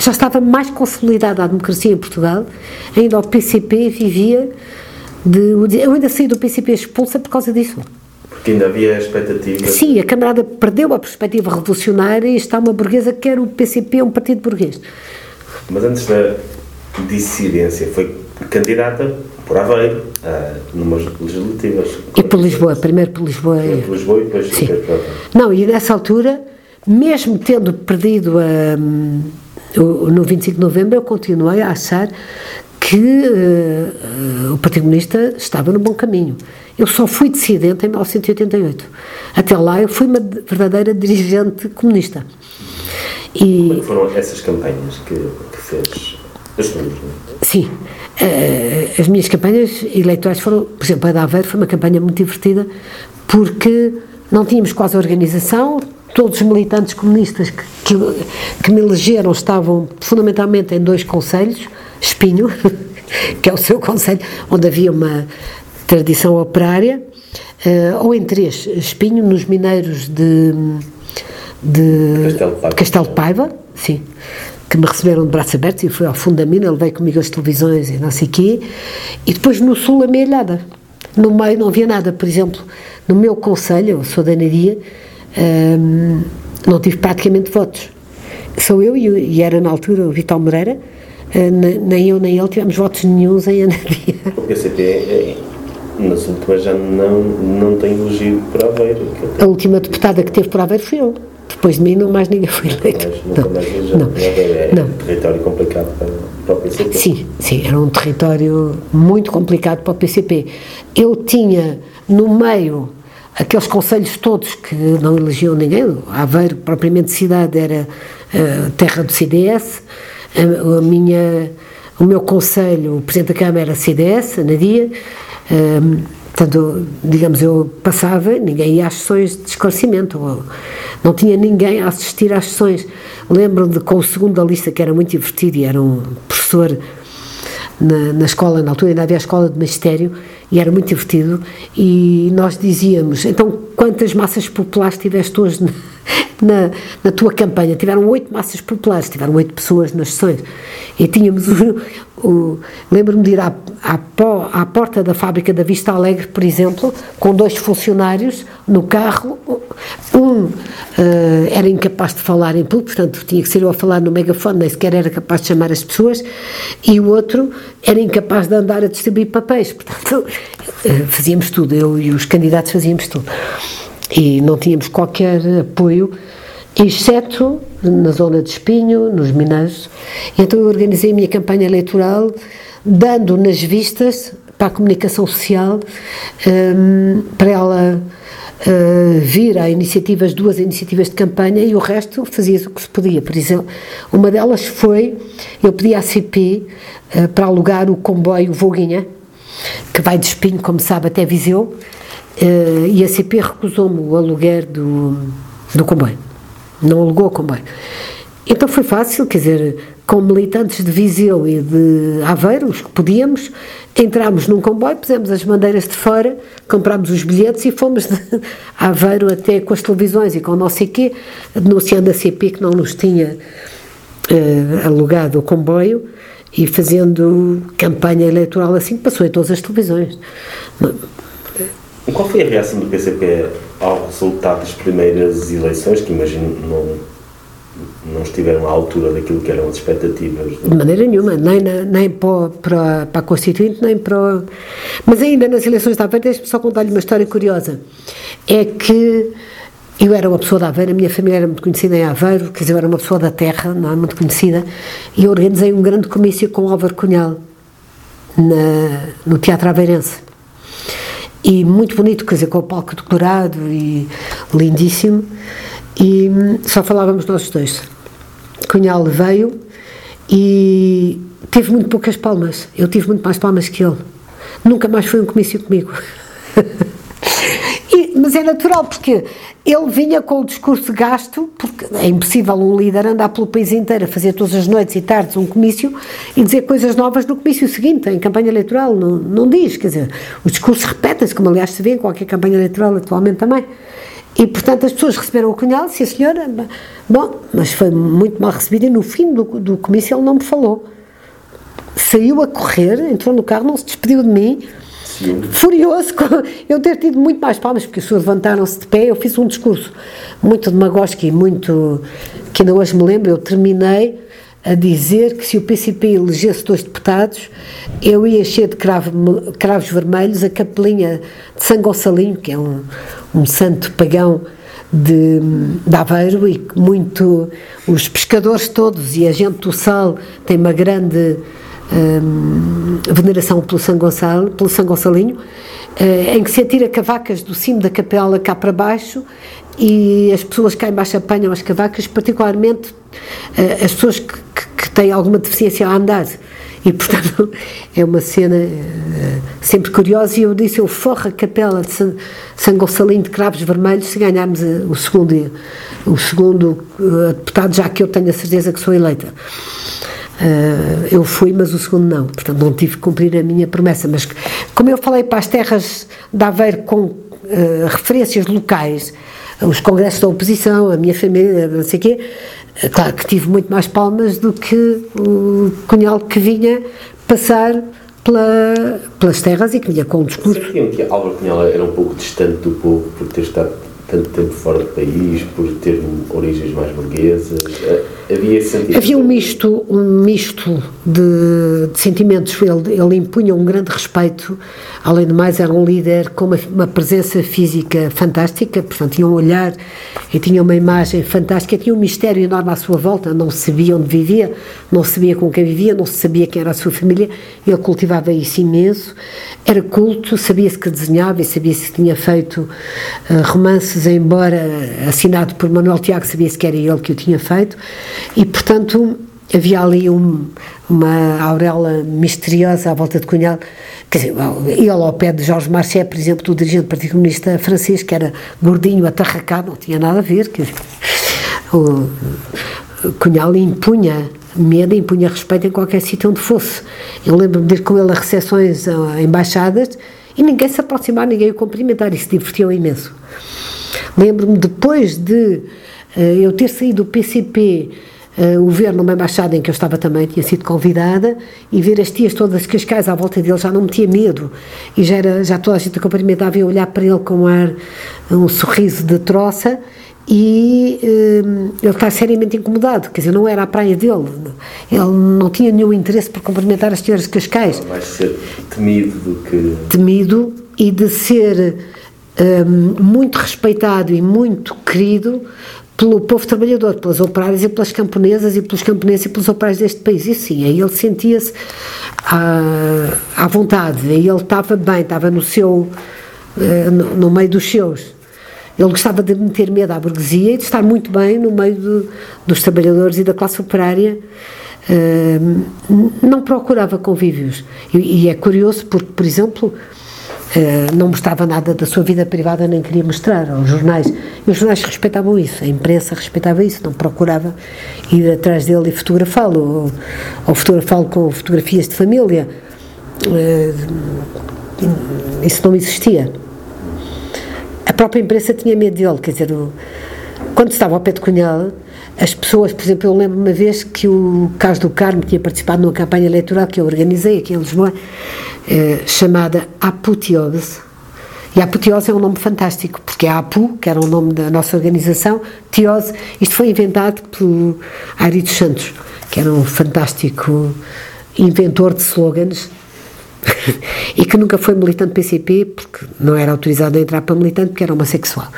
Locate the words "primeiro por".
22.76-23.24, 23.56-23.92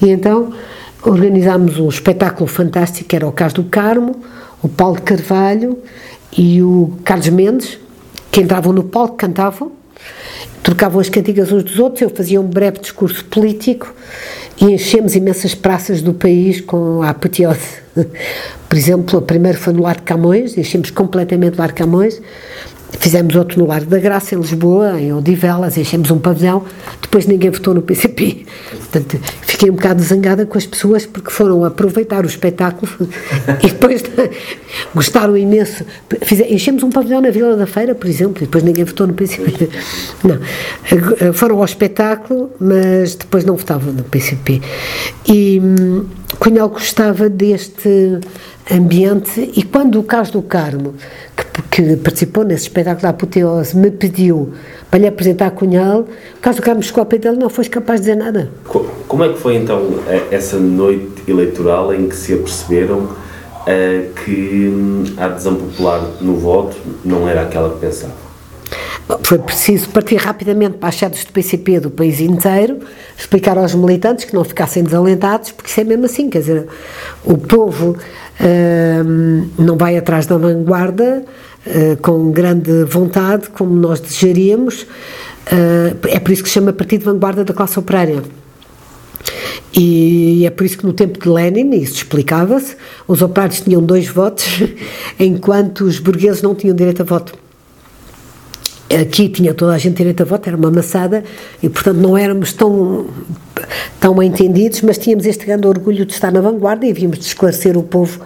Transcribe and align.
E 0.00 0.08
então 0.08 0.54
organizámos 1.02 1.78
um 1.78 1.88
espetáculo 1.88 2.46
fantástico, 2.46 3.08
que 3.08 3.16
era 3.16 3.26
o 3.26 3.32
Caso 3.32 3.56
do 3.56 3.64
Carmo, 3.64 4.16
o 4.62 4.68
Paulo 4.68 4.96
de 4.96 5.02
Carvalho 5.02 5.78
e 6.36 6.62
o 6.62 6.92
Carlos 7.04 7.28
Mendes, 7.28 7.78
que 8.30 8.40
entravam 8.40 8.72
no 8.72 8.84
palco, 8.84 9.16
cantavam, 9.16 9.72
trocavam 10.62 11.00
as 11.00 11.08
cantigas 11.08 11.50
uns 11.52 11.64
dos 11.64 11.78
outros, 11.78 12.02
eu 12.02 12.10
fazia 12.10 12.40
um 12.40 12.46
breve 12.46 12.78
discurso 12.78 13.24
político 13.24 13.94
e 14.60 14.66
enchemos 14.66 15.14
imensas 15.14 15.54
praças 15.54 16.02
do 16.02 16.12
país 16.12 16.60
com 16.60 17.02
a 17.02 17.10
apoteose. 17.10 17.78
Por 18.68 18.76
exemplo, 18.76 19.18
o 19.18 19.22
primeiro 19.22 19.56
foi 19.56 19.72
no 19.72 19.82
Largo 19.82 20.02
Camões, 20.02 20.58
enchemos 20.58 20.90
completamente 20.90 21.54
o 21.54 21.58
Largo 21.58 21.76
Camões, 21.76 22.20
Fizemos 22.92 23.36
outro 23.36 23.58
no 23.58 23.66
Largo 23.66 23.90
da 23.90 23.98
Graça, 23.98 24.34
em 24.34 24.38
Lisboa, 24.38 25.00
em 25.00 25.12
Odivelas, 25.12 25.76
enchemos 25.76 26.10
um 26.10 26.18
pavilhão, 26.18 26.64
depois 27.02 27.26
ninguém 27.26 27.50
votou 27.50 27.74
no 27.74 27.82
PCP. 27.82 28.46
Portanto, 28.70 29.20
fiquei 29.42 29.70
um 29.70 29.74
bocado 29.74 30.02
zangada 30.02 30.46
com 30.46 30.56
as 30.56 30.66
pessoas 30.66 31.04
porque 31.04 31.30
foram 31.30 31.64
aproveitar 31.64 32.24
o 32.24 32.28
espetáculo 32.28 32.90
e 33.62 33.68
depois 33.68 34.02
gostaram 34.94 35.36
imenso. 35.36 35.84
enchemos 36.48 36.82
um 36.82 36.90
pavilhão 36.90 37.20
na 37.20 37.30
Vila 37.30 37.56
da 37.56 37.66
Feira, 37.66 37.94
por 37.94 38.08
exemplo, 38.08 38.42
e 38.42 38.46
depois 38.46 38.64
ninguém 38.64 38.84
votou 38.84 39.06
no 39.06 39.12
PCP. 39.12 39.68
Não. 40.24 41.32
Foram 41.34 41.58
ao 41.58 41.64
espetáculo, 41.64 42.50
mas 42.58 43.14
depois 43.14 43.44
não 43.44 43.56
votavam 43.56 43.92
no 43.92 44.02
PCP. 44.02 44.62
E 45.28 45.60
hum, 45.62 46.06
Cunhal 46.38 46.68
gostava 46.68 47.28
deste 47.28 48.20
ambiente 48.70 49.50
e 49.54 49.62
quando 49.62 49.98
o 49.98 50.02
Carlos 50.02 50.30
do 50.30 50.42
Carmo, 50.42 50.94
que, 51.78 51.96
participou 51.96 52.42
nesse 52.42 52.64
espetáculo 52.64 53.02
da 53.02 53.10
apoteose, 53.10 53.76
me 53.76 53.90
pediu 53.90 54.52
para 54.90 54.98
lhe 54.98 55.06
apresentar 55.06 55.46
a 55.46 55.50
Cunhal, 55.50 56.00
o 56.00 56.62
Carlos 56.62 56.90
pé 56.90 57.18
dele 57.18 57.36
não 57.36 57.48
foi 57.48 57.66
capaz 57.66 58.00
de 58.00 58.06
dizer 58.06 58.16
nada. 58.16 58.50
Como 59.06 59.22
é 59.22 59.28
que 59.28 59.38
foi 59.38 59.54
então 59.54 59.80
essa 60.32 60.58
noite 60.58 61.22
eleitoral 61.28 61.94
em 61.94 62.08
que 62.08 62.16
se 62.16 62.34
aperceberam 62.34 62.98
uh, 62.98 64.14
que 64.24 64.68
hum, 64.74 65.04
a 65.16 65.26
adesão 65.26 65.54
popular 65.54 66.02
no 66.20 66.34
voto 66.36 66.76
não 67.04 67.28
era 67.28 67.42
aquela 67.42 67.70
que 67.74 67.80
pensavam? 67.80 68.16
Foi 69.22 69.38
preciso 69.38 69.88
partir 69.90 70.16
rapidamente 70.16 70.78
para 70.78 70.88
as 70.88 70.96
sedes 70.96 71.24
do 71.24 71.32
PCP 71.32 71.80
do 71.80 71.90
país 71.90 72.20
inteiro, 72.20 72.80
explicar 73.16 73.56
aos 73.56 73.74
militantes 73.74 74.24
que 74.24 74.34
não 74.34 74.44
ficassem 74.44 74.82
desalentados, 74.82 75.52
porque 75.52 75.70
isso 75.70 75.80
é 75.80 75.84
mesmo 75.84 76.04
assim, 76.06 76.28
quer 76.28 76.40
dizer, 76.40 76.66
o 77.24 77.38
povo 77.38 77.96
uh, 78.40 79.48
não 79.58 79.76
vai 79.78 79.96
atrás 79.96 80.26
da 80.26 80.36
vanguarda, 80.36 81.24
com 82.00 82.30
grande 82.30 82.84
vontade, 82.84 83.48
como 83.50 83.74
nós 83.74 84.00
desejaríamos. 84.00 84.82
Uh, 84.82 85.96
é 86.08 86.20
por 86.20 86.32
isso 86.32 86.42
que 86.42 86.48
se 86.48 86.54
chama 86.54 86.72
Partido 86.72 87.04
Vanguarda 87.04 87.44
da 87.44 87.54
Classe 87.54 87.78
Operária. 87.78 88.22
E 89.72 90.44
é 90.46 90.50
por 90.50 90.64
isso 90.64 90.78
que 90.78 90.86
no 90.86 90.92
tempo 90.92 91.18
de 91.18 91.28
Lenin, 91.28 91.70
isso 91.76 91.94
explicava-se, 91.94 92.76
os 93.06 93.22
operários 93.22 93.60
tinham 93.60 93.82
dois 93.82 94.08
votos, 94.08 94.44
enquanto 95.18 95.82
os 95.82 95.98
burgueses 95.98 96.42
não 96.42 96.54
tinham 96.54 96.74
direito 96.74 97.02
a 97.02 97.04
voto. 97.04 97.34
Aqui 98.90 99.28
tinha 99.28 99.52
toda 99.52 99.74
a 99.74 99.78
gente 99.78 99.96
direito 99.96 100.22
a 100.22 100.24
voto, 100.24 100.48
era 100.48 100.56
uma 100.56 100.70
maçada, 100.70 101.22
e 101.62 101.68
portanto 101.68 101.98
não 101.98 102.16
éramos 102.16 102.54
tão, 102.54 103.06
tão 104.00 104.22
entendidos, 104.22 104.80
mas 104.80 104.96
tínhamos 104.96 105.26
este 105.26 105.44
grande 105.44 105.66
orgulho 105.66 106.06
de 106.06 106.12
estar 106.12 106.32
na 106.32 106.40
vanguarda 106.40 106.86
e 106.86 106.92
víamos 106.92 107.18
de 107.18 107.26
esclarecer 107.26 107.76
o 107.76 107.82
povo, 107.82 108.20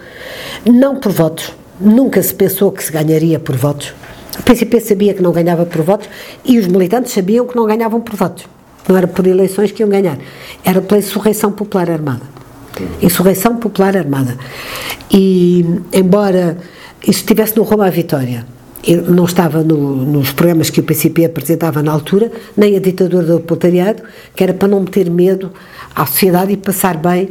não 0.65 1.01
por 1.01 1.11
votos, 1.11 1.53
nunca 1.83 2.23
se 2.23 2.35
pensou 2.35 2.71
que 2.73 2.83
se 2.83 2.93
ganharia 2.93 3.39
por 3.39 3.57
votos. 3.57 3.95
O 4.39 4.43
PCP 4.43 4.81
sabia 4.81 5.15
que 5.15 5.23
não 5.23 5.33
ganhava 5.33 5.67
por 5.67 5.83
votos 5.83 6.09
e 6.45 6.59
os 6.59 6.67
militantes 6.67 7.13
sabiam 7.13 7.47
que 7.47 7.55
não 7.55 7.67
ganhavam 7.67 8.01
por 8.01 8.17
votos. 8.17 8.45
Não 8.89 8.97
era 8.97 9.07
por 9.07 9.27
eleições 9.27 9.71
que 9.71 9.83
iam 9.83 9.91
ganhar, 9.91 10.19
era 10.65 10.81
pela 10.81 10.99
insurreição 10.99 11.53
popular 11.53 11.91
armada. 11.91 12.23
Insurreição 13.01 13.57
popular 13.57 13.97
armada. 13.97 14.37
E, 15.11 15.65
embora 15.93 16.57
isso 17.03 17.21
estivesse 17.21 17.57
no 17.57 17.63
Roma 17.63 17.87
à 17.87 17.91
Vitória, 17.91 18.47
não 19.09 19.25
estava 19.25 19.63
no, 19.63 19.97
nos 20.05 20.33
programas 20.33 20.71
que 20.71 20.81
o 20.81 20.83
PCP 20.83 21.27
apresentava 21.27 21.83
na 21.83 21.93
altura, 21.93 22.33
nem 22.57 22.77
a 22.77 22.81
ditadura 22.81 23.25
do 23.25 23.41
proletariado, 23.41 24.03
que 24.35 24.43
era 24.43 24.53
para 24.53 24.69
não 24.69 24.81
meter 24.81 25.09
medo 25.11 25.53
à 25.95 26.05
sociedade 26.07 26.53
e 26.53 26.57
passar 26.57 26.97
bem, 26.97 27.31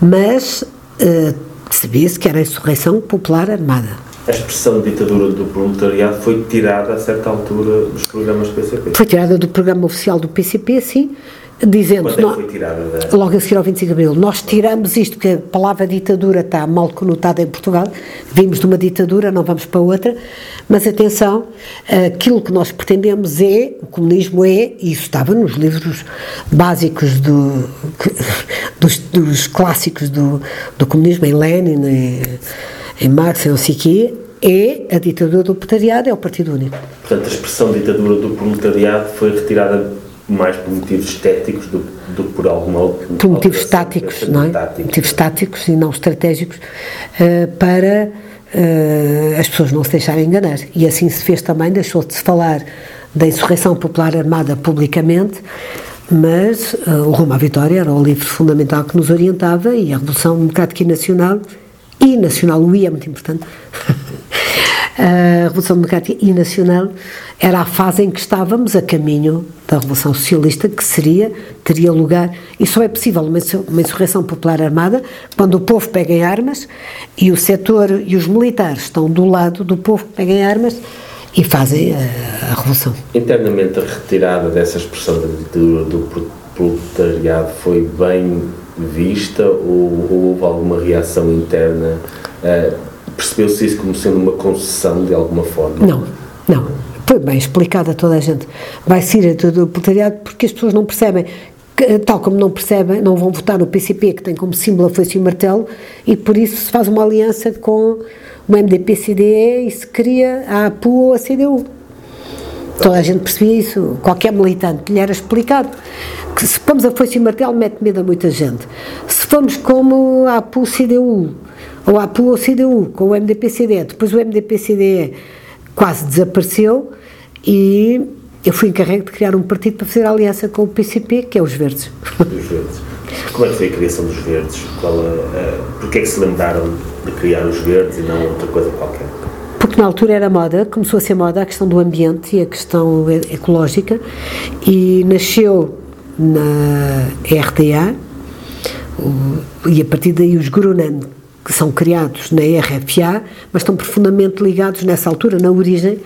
mas 0.00 0.62
uh, 0.62 1.34
sabia-se 1.70 2.18
que 2.18 2.28
era 2.28 2.38
a 2.38 2.42
insurreição 2.42 3.00
popular 3.00 3.50
armada. 3.50 3.88
A 4.26 4.30
expressão 4.30 4.80
ditadura 4.80 5.30
do 5.30 5.44
proletariado 5.44 6.20
foi 6.20 6.42
tirada 6.50 6.94
a 6.94 6.98
certa 6.98 7.30
altura 7.30 7.86
dos 7.86 8.06
programas 8.06 8.48
do 8.48 8.54
PCP? 8.54 8.90
Foi 8.94 9.06
tirada 9.06 9.38
do 9.38 9.46
programa 9.46 9.86
oficial 9.86 10.18
do 10.18 10.28
PCP, 10.28 10.80
sim, 10.80 11.16
dizendo 11.64 12.12
Quando 12.12 12.18
é 12.20 12.28
que 12.28 12.34
foi 12.34 12.46
tirada 12.48 12.84
da... 12.84 13.16
logo 13.16 13.36
a 13.36 13.40
seguir 13.40 13.56
ao 13.56 13.62
25 13.62 13.86
de 13.86 13.92
Abril, 13.92 14.14
nós 14.14 14.42
tiramos 14.42 14.96
isto 14.96 15.16
porque 15.16 15.28
a 15.28 15.38
palavra 15.38 15.86
ditadura 15.86 16.40
está 16.40 16.66
mal 16.66 16.90
conotada 16.90 17.40
em 17.40 17.46
Portugal, 17.46 17.86
vimos 18.32 18.60
de 18.60 18.66
uma 18.66 18.76
ditadura, 18.76 19.32
não 19.32 19.42
vamos 19.42 19.64
para 19.64 19.80
outra, 19.80 20.14
mas 20.68 20.86
atenção, 20.86 21.46
aquilo 22.06 22.42
que 22.42 22.52
nós 22.52 22.72
pretendemos 22.72 23.40
é, 23.40 23.72
o 23.82 23.86
comunismo 23.86 24.44
é, 24.44 24.72
e 24.80 24.92
isso 24.92 25.02
estava 25.02 25.34
nos 25.34 25.52
livros 25.52 26.04
básicos 26.52 27.20
do, 27.20 27.68
dos, 28.78 28.98
dos 28.98 29.46
clássicos 29.46 30.10
do, 30.10 30.42
do 30.76 30.86
comunismo, 30.86 31.24
em 31.24 31.32
Lenin, 31.32 31.86
em, 31.86 32.22
em 33.00 33.08
Marx, 33.08 33.46
em 33.46 33.50
não 33.50 33.56
sei 33.56 33.74
quê, 33.74 34.14
é 34.42 34.94
a 34.94 34.98
ditadura 34.98 35.42
do 35.42 35.54
proletariado, 35.54 36.08
é 36.10 36.12
o 36.12 36.16
Partido 36.16 36.52
Único. 36.52 36.76
Portanto, 37.00 37.24
a 37.24 37.28
expressão 37.28 37.72
ditadura 37.72 38.20
do 38.20 38.30
proletariado 38.30 39.08
foi 39.14 39.34
retirada 39.34 39.90
mais 40.28 40.56
por 40.56 40.74
motivos 40.74 41.06
estéticos 41.06 41.66
do, 41.66 41.78
do 42.16 42.24
que 42.24 42.32
por 42.32 42.48
alguma 42.48 42.80
outra. 42.80 43.06
Por 43.06 43.30
motivos 43.30 43.58
estáticos, 43.58 44.28
não 44.28 44.44
é? 44.44 44.48
Tática. 44.50 44.82
Motivos 44.82 45.10
estáticos 45.10 45.68
e 45.68 45.72
não 45.72 45.90
estratégicos, 45.90 46.56
uh, 46.56 47.48
para 47.58 48.10
uh, 48.54 49.40
as 49.40 49.48
pessoas 49.48 49.72
não 49.72 49.84
se 49.84 49.92
deixarem 49.92 50.24
enganar. 50.24 50.58
E 50.74 50.86
assim 50.86 51.08
se 51.08 51.22
fez 51.22 51.42
também, 51.42 51.70
deixou-se 51.70 52.08
de 52.08 52.14
se 52.14 52.22
falar 52.22 52.64
da 53.14 53.26
insurreição 53.26 53.76
popular 53.76 54.16
armada 54.16 54.56
publicamente, 54.56 55.40
mas 56.10 56.74
uh, 56.74 57.06
o 57.06 57.12
Rumo 57.12 57.32
à 57.32 57.38
Vitória 57.38 57.80
era 57.80 57.92
o 57.92 58.02
livro 58.02 58.26
fundamental 58.26 58.84
que 58.84 58.96
nos 58.96 59.10
orientava 59.10 59.74
e 59.74 59.92
a 59.92 59.98
Revolução 59.98 60.36
Democrática 60.36 60.82
e 60.82 60.86
Nacional, 60.86 61.40
e 62.00 62.16
Nacional, 62.16 62.60
o 62.60 62.74
I 62.74 62.86
é 62.86 62.90
muito 62.90 63.08
importante, 63.08 63.44
a 64.98 65.44
Revolução 65.44 65.76
Democrática 65.76 66.18
e 66.24 66.32
Nacional 66.32 66.88
era 67.38 67.60
a 67.60 67.64
fase 67.64 68.02
em 68.02 68.10
que 68.10 68.18
estávamos 68.18 68.74
a 68.74 68.82
caminho 68.82 69.46
da 69.68 69.78
Revolução 69.78 70.14
Socialista, 70.14 70.68
que 70.68 70.82
seria, 70.82 71.30
teria 71.62 71.92
lugar, 71.92 72.34
e 72.58 72.66
só 72.66 72.82
é 72.82 72.88
possível 72.88 73.22
uma, 73.22 73.38
insurreição 73.80 74.22
popular 74.22 74.62
armada 74.62 75.02
quando 75.36 75.56
o 75.56 75.60
povo 75.60 75.88
pega 75.88 76.12
em 76.12 76.24
armas 76.24 76.66
e 77.16 77.30
o 77.30 77.36
setor 77.36 78.02
e 78.06 78.16
os 78.16 78.26
militares 78.26 78.84
estão 78.84 79.10
do 79.10 79.26
lado 79.26 79.62
do 79.64 79.76
povo 79.76 80.04
que 80.04 80.12
pega 80.12 80.32
em 80.32 80.44
armas 80.44 80.80
e 81.36 81.44
fazem 81.44 81.94
a, 81.94 81.98
a 82.50 82.54
revolução. 82.54 82.94
Internamente 83.14 83.78
a 83.78 83.82
retirada 83.82 84.48
dessa 84.48 84.78
expressão 84.78 85.20
da 85.20 85.26
ditadura 85.26 85.84
do 85.84 86.30
proletariado 86.54 87.52
foi 87.62 87.82
bem 87.82 88.42
vista 88.78 89.46
ou, 89.46 90.08
ou 90.10 90.22
houve 90.28 90.42
alguma 90.44 90.82
reação 90.82 91.30
interna? 91.32 91.98
Uh, 92.42 92.95
Percebeu-se 93.16 93.66
isso 93.66 93.76
como 93.78 93.94
sendo 93.94 94.18
uma 94.18 94.32
concessão 94.32 95.04
de 95.04 95.14
alguma 95.14 95.42
forma? 95.42 95.86
Não, 95.86 96.04
não. 96.48 96.68
Foi 97.06 97.18
bem 97.18 97.38
explicado 97.38 97.90
a 97.90 97.94
toda 97.94 98.16
a 98.16 98.20
gente. 98.20 98.46
Vai 98.86 99.00
ser 99.00 99.30
a 99.30 99.34
todo 99.34 99.64
o 99.64 99.66
proletariado 99.66 100.16
porque 100.24 100.46
as 100.46 100.52
pessoas 100.52 100.74
não 100.74 100.84
percebem 100.84 101.24
tal 102.04 102.20
como 102.20 102.36
não 102.36 102.50
percebem, 102.50 103.02
não 103.02 103.16
vão 103.16 103.30
votar 103.30 103.58
no 103.58 103.66
PCP, 103.66 104.14
que 104.14 104.22
tem 104.22 104.34
como 104.34 104.54
símbolo 104.54 104.88
a 104.88 104.90
foice 104.90 105.18
e 105.18 105.20
o 105.20 105.22
martelo, 105.24 105.66
e 106.06 106.16
por 106.16 106.36
isso 106.36 106.56
se 106.56 106.70
faz 106.70 106.88
uma 106.88 107.04
aliança 107.04 107.52
com 107.52 107.98
o 108.48 108.52
MDP-CDE 108.52 109.66
e 109.66 109.70
se 109.70 109.86
cria 109.86 110.44
a 110.48 110.66
APU 110.66 111.08
ou 111.08 111.14
a 111.14 111.18
CDU. 111.18 111.66
Toda 112.80 112.96
a 112.96 113.02
gente 113.02 113.20
percebia 113.20 113.58
isso, 113.58 113.98
qualquer 114.02 114.32
militante 114.32 114.92
lhe 114.92 114.98
era 114.98 115.12
explicado. 115.12 115.68
Que 116.34 116.46
se 116.46 116.60
pomos 116.60 116.84
a 116.84 116.90
foice 116.90 117.16
e 117.16 117.20
o 117.20 117.24
martelo, 117.24 117.54
mete 117.54 117.82
medo 117.82 118.00
a 118.00 118.04
muita 118.04 118.30
gente. 118.30 118.66
Se 119.08 119.26
formos 119.26 119.56
como 119.56 120.26
a 120.26 120.36
APU-CDU, 120.36 121.34
ou 121.86 121.98
a 121.98 122.04
APU 122.04 122.30
ou 122.30 122.36
CDU, 122.36 122.90
com 122.94 123.10
o 123.10 123.10
MDP-CDE. 123.10 123.84
Depois 123.84 124.12
o 124.12 124.16
MDP-CDE 124.16 125.14
quase 125.74 126.06
desapareceu 126.06 126.90
e 127.46 128.00
eu 128.44 128.52
fui 128.52 128.68
encarregue 128.68 129.04
de 129.04 129.12
criar 129.12 129.34
um 129.36 129.42
partido 129.42 129.76
para 129.76 129.86
fazer 129.86 130.04
aliança 130.04 130.48
com 130.48 130.62
o 130.62 130.66
PCP, 130.68 131.22
que 131.22 131.38
é 131.38 131.42
os 131.42 131.52
Verdes. 131.52 131.90
Os 132.20 132.44
Verdes. 132.46 132.80
Como 133.32 133.46
é 133.46 133.48
que 133.50 133.54
foi 133.54 133.68
a 133.68 133.70
criação 133.70 134.04
dos 134.04 134.16
Verdes? 134.16 134.64
Qual 134.80 134.92
a, 134.92 135.02
uh, 135.02 135.80
Porquê 135.80 135.98
é 135.98 136.00
que 136.00 136.06
se 136.08 136.20
lembraram 136.20 136.74
de 137.04 137.12
criar 137.12 137.46
os 137.46 137.58
Verdes 137.58 137.98
e 137.98 138.02
não 138.02 138.26
outra 138.26 138.46
coisa 138.48 138.70
qualquer? 138.70 139.06
Porque 139.58 139.80
na 139.80 139.86
altura 139.86 140.14
era 140.14 140.30
moda, 140.30 140.64
começou 140.64 140.98
a 140.98 141.00
ser 141.00 141.14
moda 141.14 141.42
a 141.42 141.46
questão 141.46 141.68
do 141.68 141.78
ambiente 141.78 142.36
e 142.36 142.42
a 142.42 142.46
questão 142.46 143.06
ecológica 143.10 144.00
e 144.66 145.04
nasceu 145.04 145.78
na 146.18 147.08
RDA 147.24 147.94
o, 148.98 149.68
e 149.68 149.80
a 149.82 149.84
partir 149.84 150.12
daí 150.12 150.36
os 150.36 150.48
Grunan, 150.48 151.00
que 151.46 151.52
são 151.52 151.70
criados 151.70 152.32
na 152.32 152.42
RFA, 152.42 153.22
mas 153.52 153.62
estão 153.62 153.76
profundamente 153.76 154.42
ligados 154.42 154.82
nessa 154.82 155.08
altura, 155.08 155.38
na 155.38 155.48
origem, 155.48 156.00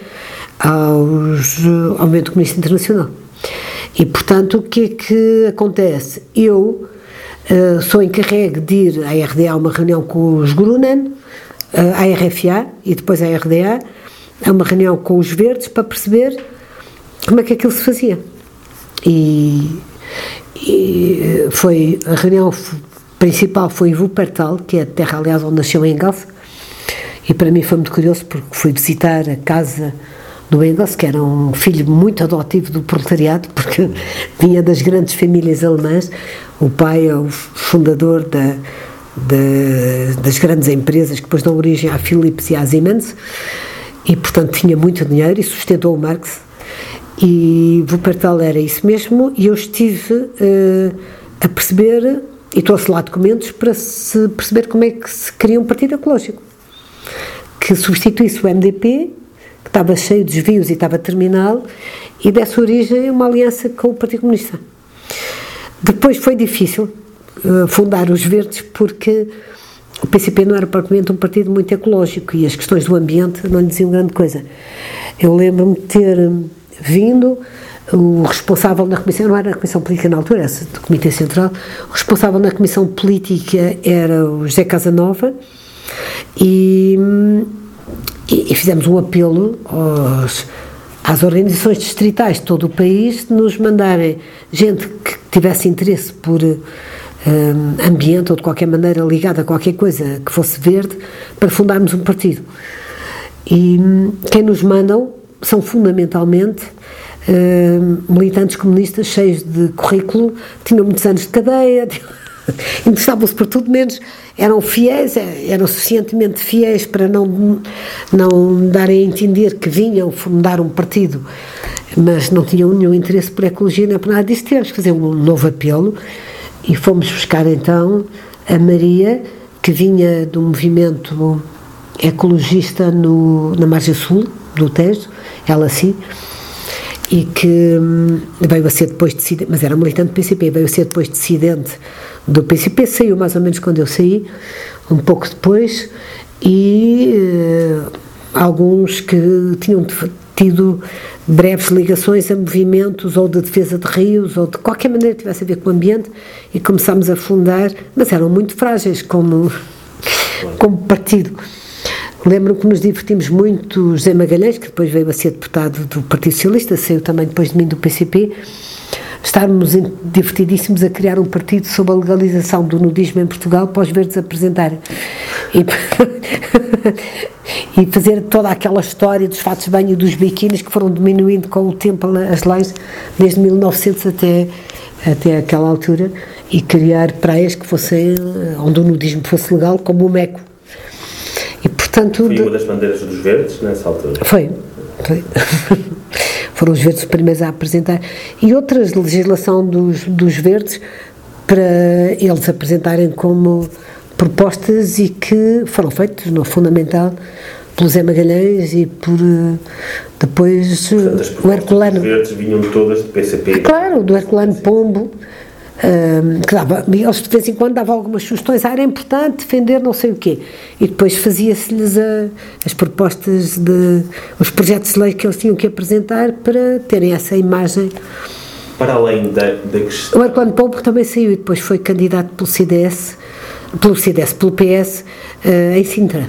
aos, 0.58 1.64
ao 1.98 2.00
movimento 2.00 2.32
comunista 2.32 2.58
internacional. 2.58 3.08
E, 3.98 4.04
portanto, 4.04 4.58
o 4.58 4.62
que 4.62 4.84
é 4.84 4.88
que 4.88 5.46
acontece? 5.46 6.22
Eu 6.36 6.86
uh, 7.50 7.80
sou 7.80 8.02
encarregue 8.02 8.60
de 8.60 8.74
ir 8.74 9.02
à 9.02 9.12
RDA 9.12 9.52
a 9.52 9.56
uma 9.56 9.72
reunião 9.72 10.02
com 10.02 10.36
os 10.36 10.52
Grunan, 10.52 11.06
uh, 11.06 11.78
à 11.94 12.04
RFA 12.04 12.66
e 12.84 12.94
depois 12.94 13.22
à 13.22 13.26
RDA, 13.26 13.78
a 14.44 14.52
uma 14.52 14.64
reunião 14.64 14.98
com 14.98 15.18
os 15.18 15.32
verdes 15.32 15.68
para 15.68 15.84
perceber 15.84 16.38
como 17.26 17.40
é 17.40 17.42
que 17.42 17.54
aquilo 17.54 17.72
se 17.72 17.82
fazia. 17.82 18.18
E, 19.06 19.80
e 20.56 21.20
eh, 21.22 21.48
foi 21.50 21.98
a 22.06 22.14
reunião 22.14 22.52
principal 23.20 23.68
foi 23.68 23.94
Wuppertal, 23.94 24.56
que 24.66 24.78
é 24.78 24.82
a 24.82 24.86
terra, 24.86 25.18
aliás, 25.18 25.44
onde 25.44 25.56
nasceu 25.56 25.84
Engels, 25.84 26.26
e 27.28 27.34
para 27.34 27.50
mim 27.50 27.62
foi 27.62 27.76
muito 27.76 27.92
curioso 27.92 28.24
porque 28.24 28.46
fui 28.50 28.72
visitar 28.72 29.28
a 29.28 29.36
casa 29.36 29.92
do 30.48 30.64
Engels, 30.64 30.96
que 30.96 31.04
era 31.04 31.22
um 31.22 31.52
filho 31.52 31.88
muito 31.88 32.24
adotivo 32.24 32.72
do 32.72 32.80
proletariado, 32.80 33.46
porque 33.54 33.90
vinha 34.40 34.62
das 34.62 34.80
grandes 34.80 35.12
famílias 35.12 35.62
alemãs. 35.62 36.10
O 36.58 36.70
pai 36.70 37.08
é 37.08 37.14
o 37.14 37.28
fundador 37.28 38.24
da, 38.24 38.56
da, 39.14 40.22
das 40.22 40.38
grandes 40.38 40.68
empresas 40.68 41.18
que 41.18 41.26
depois 41.26 41.42
dão 41.42 41.54
origem 41.54 41.90
à 41.90 41.98
Philips 41.98 42.48
e 42.48 42.56
à 42.56 42.66
Siemens, 42.66 43.14
e 44.06 44.16
portanto 44.16 44.58
tinha 44.58 44.78
muito 44.78 45.04
dinheiro 45.04 45.38
e 45.38 45.42
sustentou 45.42 45.94
o 45.94 45.98
Marx. 45.98 46.40
E 47.22 47.84
Wuppertal 47.92 48.40
era 48.40 48.58
isso 48.58 48.86
mesmo, 48.86 49.30
e 49.36 49.44
eu 49.44 49.52
estive 49.52 50.14
uh, 50.14 50.96
a 51.38 51.48
perceber 51.48 52.29
e 52.54 52.62
trouxe 52.62 52.90
lá 52.90 53.00
documentos 53.00 53.52
para 53.52 53.74
se 53.74 54.28
perceber 54.28 54.66
como 54.66 54.84
é 54.84 54.90
que 54.90 55.08
se 55.08 55.32
cria 55.32 55.60
um 55.60 55.64
partido 55.64 55.94
ecológico 55.94 56.42
que 57.60 57.76
substituísse 57.76 58.44
o 58.44 58.48
MDP, 58.48 59.10
que 59.62 59.68
estava 59.68 59.94
cheio 59.94 60.24
de 60.24 60.32
desvios 60.32 60.70
e 60.70 60.72
estava 60.72 60.98
terminal, 60.98 61.64
e 62.24 62.32
desse 62.32 62.58
origem 62.58 63.10
uma 63.10 63.26
aliança 63.26 63.68
com 63.68 63.88
o 63.88 63.94
Partido 63.94 64.20
Comunista. 64.20 64.58
Depois 65.82 66.16
foi 66.16 66.34
difícil 66.34 66.90
uh, 67.44 67.68
fundar 67.68 68.10
os 68.10 68.22
Verdes 68.22 68.62
porque 68.62 69.28
o 70.02 70.06
PCP 70.06 70.44
não 70.44 70.56
era 70.56 70.66
propriamente 70.66 71.12
um 71.12 71.16
partido 71.16 71.50
muito 71.50 71.72
ecológico 71.72 72.36
e 72.36 72.46
as 72.46 72.56
questões 72.56 72.86
do 72.86 72.96
ambiente 72.96 73.46
não 73.46 73.60
lhe 73.60 73.66
diziam 73.66 73.90
grande 73.90 74.12
coisa. 74.12 74.44
Eu 75.18 75.34
lembro-me 75.34 75.74
de 75.74 75.82
ter 75.82 76.30
vindo 76.80 77.38
o 77.92 78.22
responsável 78.22 78.86
na 78.86 78.96
comissão, 78.96 79.28
não 79.28 79.36
era 79.36 79.50
a 79.50 79.54
comissão 79.54 79.80
política 79.80 80.08
na 80.08 80.16
altura, 80.16 80.42
essa 80.42 80.64
do 80.64 80.80
Comitê 80.80 81.10
Central, 81.10 81.50
o 81.88 81.92
responsável 81.92 82.38
na 82.38 82.50
comissão 82.50 82.86
política 82.86 83.76
era 83.82 84.24
o 84.24 84.46
José 84.46 84.64
Casanova 84.64 85.32
e, 86.36 86.96
e, 88.30 88.52
e 88.52 88.54
fizemos 88.54 88.86
um 88.86 88.98
apelo 88.98 89.58
aos, 89.64 90.46
às 91.02 91.22
organizações 91.22 91.78
distritais 91.78 92.38
de 92.38 92.44
todo 92.44 92.64
o 92.64 92.68
país 92.68 93.26
de 93.26 93.34
nos 93.34 93.58
mandarem 93.58 94.18
gente 94.52 94.86
que 94.86 95.18
tivesse 95.30 95.68
interesse 95.68 96.12
por 96.12 96.42
um, 96.42 97.86
ambiente 97.86 98.30
ou 98.30 98.36
de 98.36 98.42
qualquer 98.42 98.66
maneira 98.66 99.02
ligada 99.02 99.40
a 99.40 99.44
qualquer 99.44 99.72
coisa 99.72 100.20
que 100.24 100.30
fosse 100.30 100.60
verde 100.60 100.96
para 101.38 101.50
fundarmos 101.50 101.92
um 101.94 102.00
partido. 102.00 102.42
E 103.46 103.78
quem 104.30 104.42
nos 104.42 104.62
mandam 104.62 105.12
são 105.42 105.60
fundamentalmente 105.60 106.62
uh, 107.30 108.12
militantes 108.12 108.56
comunistas 108.56 109.06
cheios 109.06 109.42
de 109.42 109.68
currículo, 109.68 110.34
tinham 110.64 110.84
muitos 110.84 111.06
anos 111.06 111.22
de 111.22 111.28
cadeia, 111.28 111.88
interessavam-se 112.86 113.34
por 113.34 113.46
tudo 113.46 113.70
menos, 113.70 114.00
eram 114.36 114.60
fiéis, 114.60 115.16
é, 115.16 115.46
eram 115.48 115.66
suficientemente 115.66 116.40
fiéis 116.40 116.86
para 116.86 117.06
não, 117.06 117.60
não 118.12 118.68
darem 118.68 119.02
a 119.02 119.06
entender 119.06 119.56
que 119.56 119.68
vinham 119.68 120.10
fundar 120.10 120.60
um 120.60 120.68
partido, 120.68 121.24
mas 121.96 122.30
não 122.30 122.44
tinham 122.44 122.70
nenhum 122.72 122.94
interesse 122.94 123.30
por 123.30 123.44
ecologia 123.44 123.86
nem 123.86 123.98
por 123.98 124.10
nada 124.10 124.24
disso. 124.24 124.44
Tivemos 124.44 124.70
que 124.70 124.76
fazer 124.76 124.92
um 124.92 125.14
novo 125.14 125.48
apelo 125.48 125.94
e 126.66 126.74
fomos 126.74 127.10
buscar 127.10 127.46
então 127.46 128.04
a 128.48 128.58
Maria, 128.58 129.22
que 129.62 129.70
vinha 129.70 130.26
do 130.26 130.40
movimento 130.40 131.42
ecologista 132.02 132.90
no, 132.90 133.54
na 133.56 133.66
margem 133.66 133.94
sul 133.94 134.26
do 134.56 134.70
Tejo, 134.70 135.08
ela 135.46 135.68
sim, 135.68 135.94
e 137.10 137.24
que 137.24 137.76
hum, 137.78 138.20
veio 138.40 138.66
a 138.66 138.70
ser 138.70 138.86
depois 138.86 139.14
dissidente, 139.14 139.50
mas 139.50 139.64
era 139.64 139.76
militante 139.76 140.10
do 140.10 140.14
PCP, 140.14 140.50
veio 140.50 140.66
a 140.66 140.68
ser 140.68 140.84
depois 140.84 141.08
dissidente 141.08 141.72
do 142.26 142.42
PCP, 142.44 142.86
saiu 142.86 143.16
mais 143.16 143.34
ou 143.34 143.42
menos 143.42 143.58
quando 143.58 143.78
eu 143.78 143.86
saí, 143.86 144.24
um 144.90 144.96
pouco 144.96 145.28
depois, 145.28 145.90
e 146.40 147.14
uh, 147.16 147.92
alguns 148.32 149.00
que 149.00 149.56
tinham 149.60 149.84
tido 150.36 150.80
breves 151.26 151.68
ligações 151.68 152.30
a 152.30 152.36
movimentos 152.36 153.16
ou 153.16 153.28
de 153.28 153.40
defesa 153.40 153.76
de 153.76 153.86
rios 153.86 154.36
ou 154.36 154.46
de 154.46 154.58
qualquer 154.58 154.88
maneira 154.88 155.14
que 155.14 155.22
tivesse 155.22 155.44
a 155.44 155.46
ver 155.46 155.56
com 155.56 155.68
o 155.68 155.72
ambiente 155.72 156.10
e 156.54 156.60
começámos 156.60 157.10
a 157.10 157.16
fundar, 157.16 157.72
mas 157.94 158.12
eram 158.12 158.28
muito 158.28 158.54
frágeis 158.54 159.02
como, 159.02 159.52
como 160.58 160.78
partido. 160.78 161.32
Lembro 162.24 162.54
que 162.54 162.66
nos 162.66 162.82
divertimos 162.82 163.30
muito, 163.30 163.96
José 163.96 164.12
Magalhães, 164.12 164.58
que 164.58 164.66
depois 164.66 164.90
veio 164.90 165.08
a 165.08 165.12
ser 165.12 165.30
deputado 165.30 165.86
do 165.86 166.02
Partido 166.02 166.34
Socialista, 166.34 166.76
saiu 166.76 167.00
também 167.00 167.26
depois 167.26 167.50
de 167.50 167.56
mim 167.56 167.66
do 167.66 167.76
PCP, 167.76 168.30
estarmos 169.24 169.70
divertidíssimos 170.04 170.82
a 170.82 170.90
criar 170.90 171.18
um 171.18 171.24
partido 171.24 171.66
sobre 171.66 171.92
a 171.92 171.96
legalização 171.96 172.62
do 172.62 172.78
nudismo 172.78 173.22
em 173.22 173.26
Portugal 173.26 173.68
para 173.68 173.82
os 173.82 173.90
verdes 173.90 174.18
apresentarem. 174.18 174.78
E, 175.54 175.64
e 177.80 177.86
fazer 177.86 178.20
toda 178.24 178.50
aquela 178.50 178.82
história 178.82 179.26
dos 179.26 179.38
fatos 179.38 179.64
de 179.64 179.70
banho 179.70 179.92
e 179.92 179.96
dos 179.96 180.14
biquínis 180.14 180.60
que 180.60 180.70
foram 180.70 180.90
diminuindo 180.90 181.48
com 181.48 181.70
o 181.70 181.72
tempo 181.72 182.06
as 182.30 182.44
leis, 182.44 182.74
desde 183.18 183.40
1900 183.40 184.06
até, 184.06 184.46
até 185.06 185.38
aquela 185.38 185.70
altura, 185.70 186.12
e 186.50 186.60
criar 186.60 187.12
praias 187.12 187.54
que 187.54 187.66
fossem, 187.66 188.14
onde 188.58 188.78
o 188.78 188.84
nudismo 188.84 189.22
fosse 189.24 189.54
legal, 189.54 189.78
como 189.78 190.04
o 190.04 190.10
Meco 190.10 190.49
Portanto, 191.92 192.26
foi 192.26 192.40
uma 192.40 192.50
das 192.50 192.64
bandeiras 192.64 193.00
dos 193.00 193.18
verdes 193.18 193.60
nessa 193.60 193.88
altura? 193.88 194.24
Foi. 194.24 194.48
foi. 195.04 195.24
Foram 196.54 196.72
os 196.72 196.80
verdes 196.80 197.02
os 197.02 197.08
primeiros 197.08 197.42
a 197.42 197.48
apresentar. 197.48 198.00
E 198.40 198.54
outras 198.54 198.92
legislação 198.92 199.66
dos, 199.66 200.04
dos 200.04 200.36
verdes 200.36 200.80
para 201.46 202.12
eles 202.18 202.48
apresentarem 202.48 203.10
como 203.10 203.68
propostas 204.16 204.98
e 204.98 205.08
que 205.08 205.64
foram 205.66 205.90
feitas 205.90 206.26
no 206.26 206.44
fundamental 206.44 207.14
pelo 207.74 207.88
Zé 207.88 208.02
Magalhães 208.02 208.74
e 208.74 208.84
por 208.84 209.14
eh, 209.14 209.56
depois 210.20 210.90
Portanto, 210.90 211.38
o 211.42 211.50
Herculano. 211.50 211.96
Os 211.96 212.02
verdes 212.02 212.32
vinham 212.32 212.60
todas 212.60 213.02
do 213.02 213.08
PCP. 213.08 213.60
Claro, 213.60 214.02
do 214.02 214.14
Herculano 214.14 214.54
Pombo 214.56 215.10
que 216.46 216.54
dava, 216.54 216.84
eles 216.92 217.22
de 217.22 217.28
vez 217.28 217.48
em 217.48 217.54
quando 217.54 217.74
davam 217.74 217.96
algumas 217.96 218.22
sugestões, 218.22 218.64
ah, 218.64 218.72
era 218.72 218.82
importante 218.82 219.38
defender 219.38 219.80
não 219.80 219.92
sei 219.92 220.10
o 220.10 220.14
quê, 220.14 220.38
e 220.78 220.86
depois 220.86 221.16
fazia-se-lhes 221.16 221.96
as 222.64 222.74
propostas 222.74 223.56
de, 223.56 224.02
os 224.38 224.50
projetos 224.50 224.92
de 224.92 225.00
lei 225.00 225.14
que 225.14 225.26
eles 225.26 225.36
tinham 225.36 225.56
que 225.56 225.66
apresentar 225.66 226.32
para 226.32 226.80
terem 226.86 227.12
essa 227.14 227.36
imagem. 227.36 227.90
Para 228.76 228.94
além 228.94 229.32
da, 229.32 229.54
da 229.54 229.80
questão... 229.80 230.20
O 230.20 230.24
Arclano 230.24 230.52
Pombo 230.52 230.82
também 230.82 231.04
saiu 231.04 231.32
e 231.32 231.36
depois 231.36 231.60
foi 231.60 231.78
candidato 231.78 232.30
pelo 232.34 232.46
CDS, 232.46 233.16
pelo 233.80 233.96
CDS, 233.96 234.32
pelo 234.32 234.52
PS, 234.52 235.04
uh, 235.44 235.76
em 235.76 235.84
Sintra. 235.84 236.28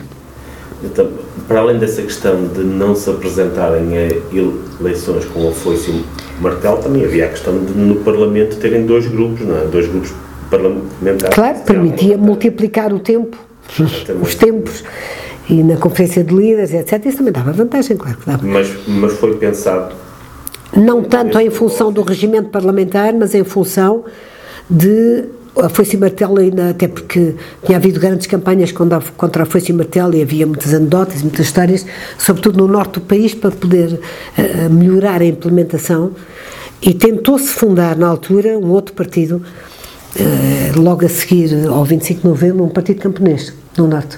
Então, 0.84 1.10
para 1.47 1.60
além 1.60 1.77
dessa 1.77 2.01
questão 2.01 2.47
de 2.47 2.63
não 2.63 2.95
se 2.95 3.10
apresentarem 3.10 3.97
a 3.97 4.82
eleições 4.82 5.25
com 5.25 5.47
o 5.47 5.54
foice 5.54 6.04
martelo, 6.39 6.77
também 6.77 7.06
havia 7.06 7.25
a 7.25 7.30
questão 7.30 7.63
de 7.63 7.73
no 7.73 7.95
Parlamento 7.97 8.58
terem 8.58 8.86
dois 8.86 9.08
grupos, 9.08 9.41
não 9.41 9.58
é? 9.58 9.65
Dois 9.65 9.88
grupos 9.88 10.12
parlamentares. 10.49 11.36
Claro, 11.36 11.60
permitia 11.60 12.17
multiplicar 12.17 12.93
o 12.93 12.99
tempo, 12.99 13.38
os 14.21 14.36
tempos. 14.36 14.84
E 15.49 15.63
na 15.63 15.75
conferência 15.75 16.23
de 16.23 16.34
líderes, 16.34 16.73
etc. 16.73 17.06
Isso 17.06 17.17
também 17.17 17.34
dava 17.34 17.51
vantagem, 17.51 17.97
claro 17.97 18.17
que 18.17 18.25
dava. 18.25 18.45
Mas, 18.45 18.69
mas 18.88 19.13
foi 19.13 19.36
pensado. 19.36 19.95
Não 20.75 21.04
tanto 21.04 21.38
em 21.39 21.49
função 21.49 21.91
do 21.91 22.01
regimento 22.01 22.49
parlamentar, 22.49 23.13
mas 23.13 23.36
em 23.36 23.43
função 23.43 24.06
de 24.69 25.25
a 25.58 25.70
foice 25.70 25.96
e 25.96 26.00
martelo 26.00 26.40
ainda, 26.40 26.70
até 26.70 26.88
porque 26.88 27.36
tinha 27.66 27.78
havido 27.78 28.00
grandes 28.00 28.26
campanhas 28.28 28.72
contra, 28.72 29.44
a 29.44 29.46
foice 29.46 29.72
e 29.72 29.74
martelo 29.74 30.16
e 30.16 30.22
havia 30.22 30.46
muitas 30.48 30.74
anedotas, 30.74 31.22
muitas 31.22 31.46
histórias, 31.46 31.86
sobretudo 32.18 32.58
no 32.58 32.68
norte 32.68 32.94
do 32.94 33.02
país, 33.02 33.34
para 33.34 33.52
poder 33.52 33.94
uh, 33.94 34.70
melhorar 34.70 35.22
a 35.22 35.26
implementação. 35.26 36.12
E 36.82 36.94
tentou-se 36.94 37.48
fundar 37.48 37.96
na 37.96 38.08
altura 38.08 38.58
um 38.58 38.70
outro 38.70 38.94
partido, 38.94 39.42
uh, 40.16 40.80
logo 40.80 41.06
a 41.06 41.10
seguir 41.10 41.68
ao 41.68 41.84
25 41.84 42.22
de 42.22 42.28
novembro, 42.28 42.64
um 42.64 42.70
partido 42.70 43.02
camponês 43.02 43.54
no 43.78 43.88
norte. 43.88 44.18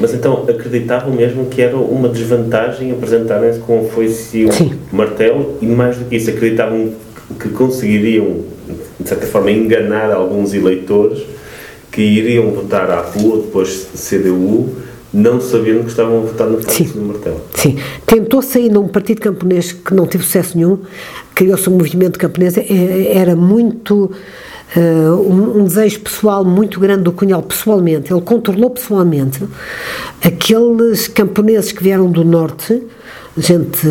Mas 0.00 0.12
então 0.12 0.44
acreditavam 0.48 1.12
mesmo 1.12 1.46
que 1.46 1.62
era 1.62 1.76
uma 1.76 2.08
desvantagem 2.08 2.90
apresentarem-se 2.90 3.60
com 3.60 3.88
foice 3.88 4.48
e 4.48 4.94
martelo? 4.94 5.56
E 5.62 5.66
mais 5.66 5.96
do 5.96 6.06
que 6.06 6.16
isso, 6.16 6.30
acreditavam 6.30 6.92
que 7.38 7.48
conseguiriam 7.50 8.40
de 9.02 9.08
certa 9.08 9.26
forma, 9.26 9.50
enganar 9.50 10.10
alguns 10.12 10.54
eleitores 10.54 11.22
que 11.90 12.00
iriam 12.00 12.50
votar 12.50 12.90
à 12.90 13.00
rua, 13.02 13.42
depois 13.42 13.88
CDU, 13.94 14.70
não 15.12 15.40
sabendo 15.40 15.84
que 15.84 15.90
estavam 15.90 16.18
a 16.18 16.20
votar 16.22 16.48
no 16.48 16.56
Partido 16.56 16.94
do 16.94 17.02
Martelo. 17.02 17.40
Sim, 17.54 17.76
tentou 18.06 18.40
sair 18.40 18.70
num 18.70 18.88
partido 18.88 19.20
camponês 19.20 19.72
que 19.72 19.92
não 19.92 20.06
teve 20.06 20.24
sucesso 20.24 20.56
nenhum, 20.56 20.78
criou-se 21.34 21.68
um 21.68 21.76
movimento 21.76 22.18
camponês, 22.18 22.56
é, 22.56 23.12
era 23.14 23.36
muito. 23.36 24.10
Uh, 24.74 25.30
um, 25.30 25.58
um, 25.58 25.64
desejo 25.64 26.00
pessoal 26.00 26.46
muito 26.46 26.80
grande 26.80 27.02
do 27.02 27.12
Cunhal, 27.12 27.42
pessoalmente. 27.42 28.10
Ele 28.10 28.22
controlou 28.22 28.70
pessoalmente 28.70 29.44
aqueles 30.24 31.08
camponeses 31.08 31.72
que 31.72 31.82
vieram 31.82 32.10
do 32.10 32.24
Norte, 32.24 32.82
gente 33.36 33.86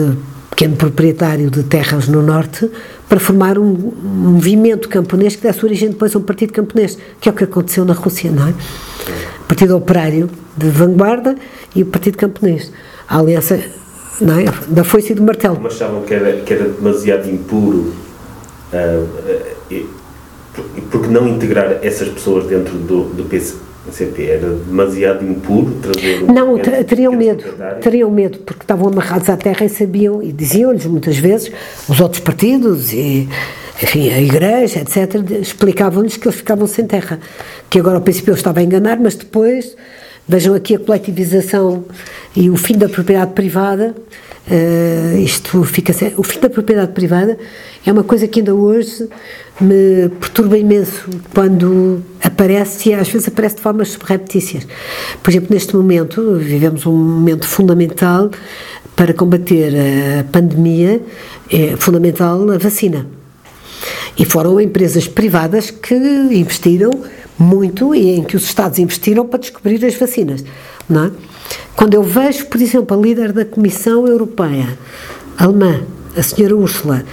pequeno 0.50 0.76
proprietário 0.76 1.52
de 1.52 1.62
terras 1.64 2.08
no 2.08 2.22
Norte, 2.22 2.70
para 3.12 3.20
formar 3.20 3.60
um, 3.60 3.66
um 3.66 4.32
movimento 4.32 4.88
camponês 4.88 5.36
que 5.36 5.42
desse 5.42 5.66
origem 5.66 5.90
depois 5.90 6.16
a 6.16 6.18
um 6.18 6.22
partido 6.22 6.54
camponês, 6.54 6.98
que 7.20 7.28
é 7.28 7.32
o 7.34 7.36
que 7.36 7.44
aconteceu 7.44 7.84
na 7.84 7.92
Rússia, 7.92 8.32
não 8.32 8.48
é? 8.48 8.52
O 8.52 9.48
Partido 9.50 9.76
Operário 9.76 10.30
de 10.56 10.70
vanguarda 10.70 11.36
e 11.76 11.84
o 11.84 11.88
Partido 11.88 12.18
Camponês. 12.18 12.72
A 13.10 13.20
aliança 13.20 13.62
não 14.22 14.40
é? 14.40 14.46
da 14.70 14.86
foice 14.86 15.12
e 15.12 15.16
do 15.16 15.24
martelo. 15.24 15.60
Mas 15.62 15.74
achavam 15.74 16.04
que 16.04 16.14
era, 16.14 16.38
que 16.38 16.54
era 16.54 16.70
demasiado 16.70 17.30
impuro 17.30 17.94
uh, 18.72 19.04
uh, 19.74 19.88
porque 20.90 21.10
não 21.10 21.28
integrar 21.28 21.80
essas 21.82 22.08
pessoas 22.08 22.46
dentro 22.46 22.76
do, 22.76 23.10
do 23.10 23.26
PC, 23.26 23.58
CP 23.90 24.24
era 24.24 24.50
demasiado 24.50 25.26
impuro 25.26 25.76
trazer 25.82 26.24
Não, 26.24 26.58
teriam 26.60 27.14
medo, 27.14 27.44
teriam 27.82 28.12
medo, 28.12 28.40
porque 28.40 28.64
estavam 28.64 28.88
amarrados 28.88 29.30
à 29.30 29.36
terra 29.38 29.66
e 29.66 29.70
sabiam, 29.70 30.22
e 30.22 30.32
diziam-lhes 30.32 30.86
muitas 30.86 31.18
vezes, 31.18 31.52
os 31.90 32.00
outros 32.00 32.22
partidos 32.22 32.94
e 32.94 33.28
enfim, 33.82 34.12
a 34.12 34.22
igreja, 34.22 34.80
etc., 34.80 35.16
explicavam-lhes 35.42 36.16
que 36.16 36.28
eles 36.28 36.38
ficavam 36.38 36.68
sem 36.68 36.86
terra, 36.86 37.20
que 37.70 37.80
agora 37.80 37.96
ao 37.96 38.02
princípio 38.02 38.32
eu 38.32 38.36
estava 38.36 38.60
a 38.60 38.64
enganar, 38.64 39.00
mas 39.00 39.16
depois, 39.16 39.76
vejam 40.28 40.54
aqui 40.54 40.76
a 40.76 40.80
coletivização 40.80 41.84
e 42.36 42.50
o 42.50 42.56
fim 42.56 42.78
da 42.78 42.88
propriedade 42.88 43.34
privada, 43.34 43.96
uh, 44.50 45.18
isto 45.18 45.64
fica, 45.64 45.94
o 46.18 46.24
fim 46.24 46.40
da 46.40 46.50
propriedade 46.50 46.92
privada 46.94 47.38
é 47.86 47.92
uma 47.92 48.04
coisa 48.04 48.28
que 48.28 48.40
ainda 48.40 48.54
hoje 48.54 49.08
me 49.60 50.10
perturba 50.20 50.58
imenso 50.58 51.10
quando 51.34 52.02
aparece 52.24 52.90
e 52.90 52.94
às 52.94 53.10
vezes 53.10 53.28
aparece 53.28 53.56
de 53.56 53.62
formas 53.62 53.90
subreptícias. 53.90 54.68
Por 55.22 55.30
exemplo, 55.32 55.50
neste 55.54 55.76
momento, 55.76 56.36
vivemos 56.36 56.86
um 56.86 56.96
momento 56.96 57.46
fundamental 57.46 58.30
para 58.96 59.14
combater 59.14 59.74
a 60.20 60.24
pandemia, 60.26 61.02
é 61.50 61.76
fundamental 61.78 62.50
a 62.50 62.58
vacina. 62.58 63.08
E 64.18 64.26
foram 64.26 64.60
empresas 64.60 65.08
privadas 65.08 65.72
que 65.72 65.96
investiram 65.96 66.92
muito 67.38 67.96
e 67.96 68.12
em 68.12 68.24
que 68.24 68.36
os 68.36 68.44
Estados 68.44 68.78
investiram 68.78 69.26
para 69.26 69.40
descobrir 69.40 69.84
as 69.86 69.96
vacinas, 69.96 70.44
não 70.88 71.06
é? 71.06 71.12
Quando 71.76 71.94
eu 71.94 72.04
vejo, 72.04 72.46
por 72.46 72.62
exemplo, 72.62 72.98
a 72.98 73.02
líder 73.02 73.32
da 73.32 73.46
Comissão 73.46 74.08
Europeia, 74.08 74.78
alemã, 75.38 75.82
a 76.16 76.22
senhora 76.22 76.56
Úrsula, 76.56 77.04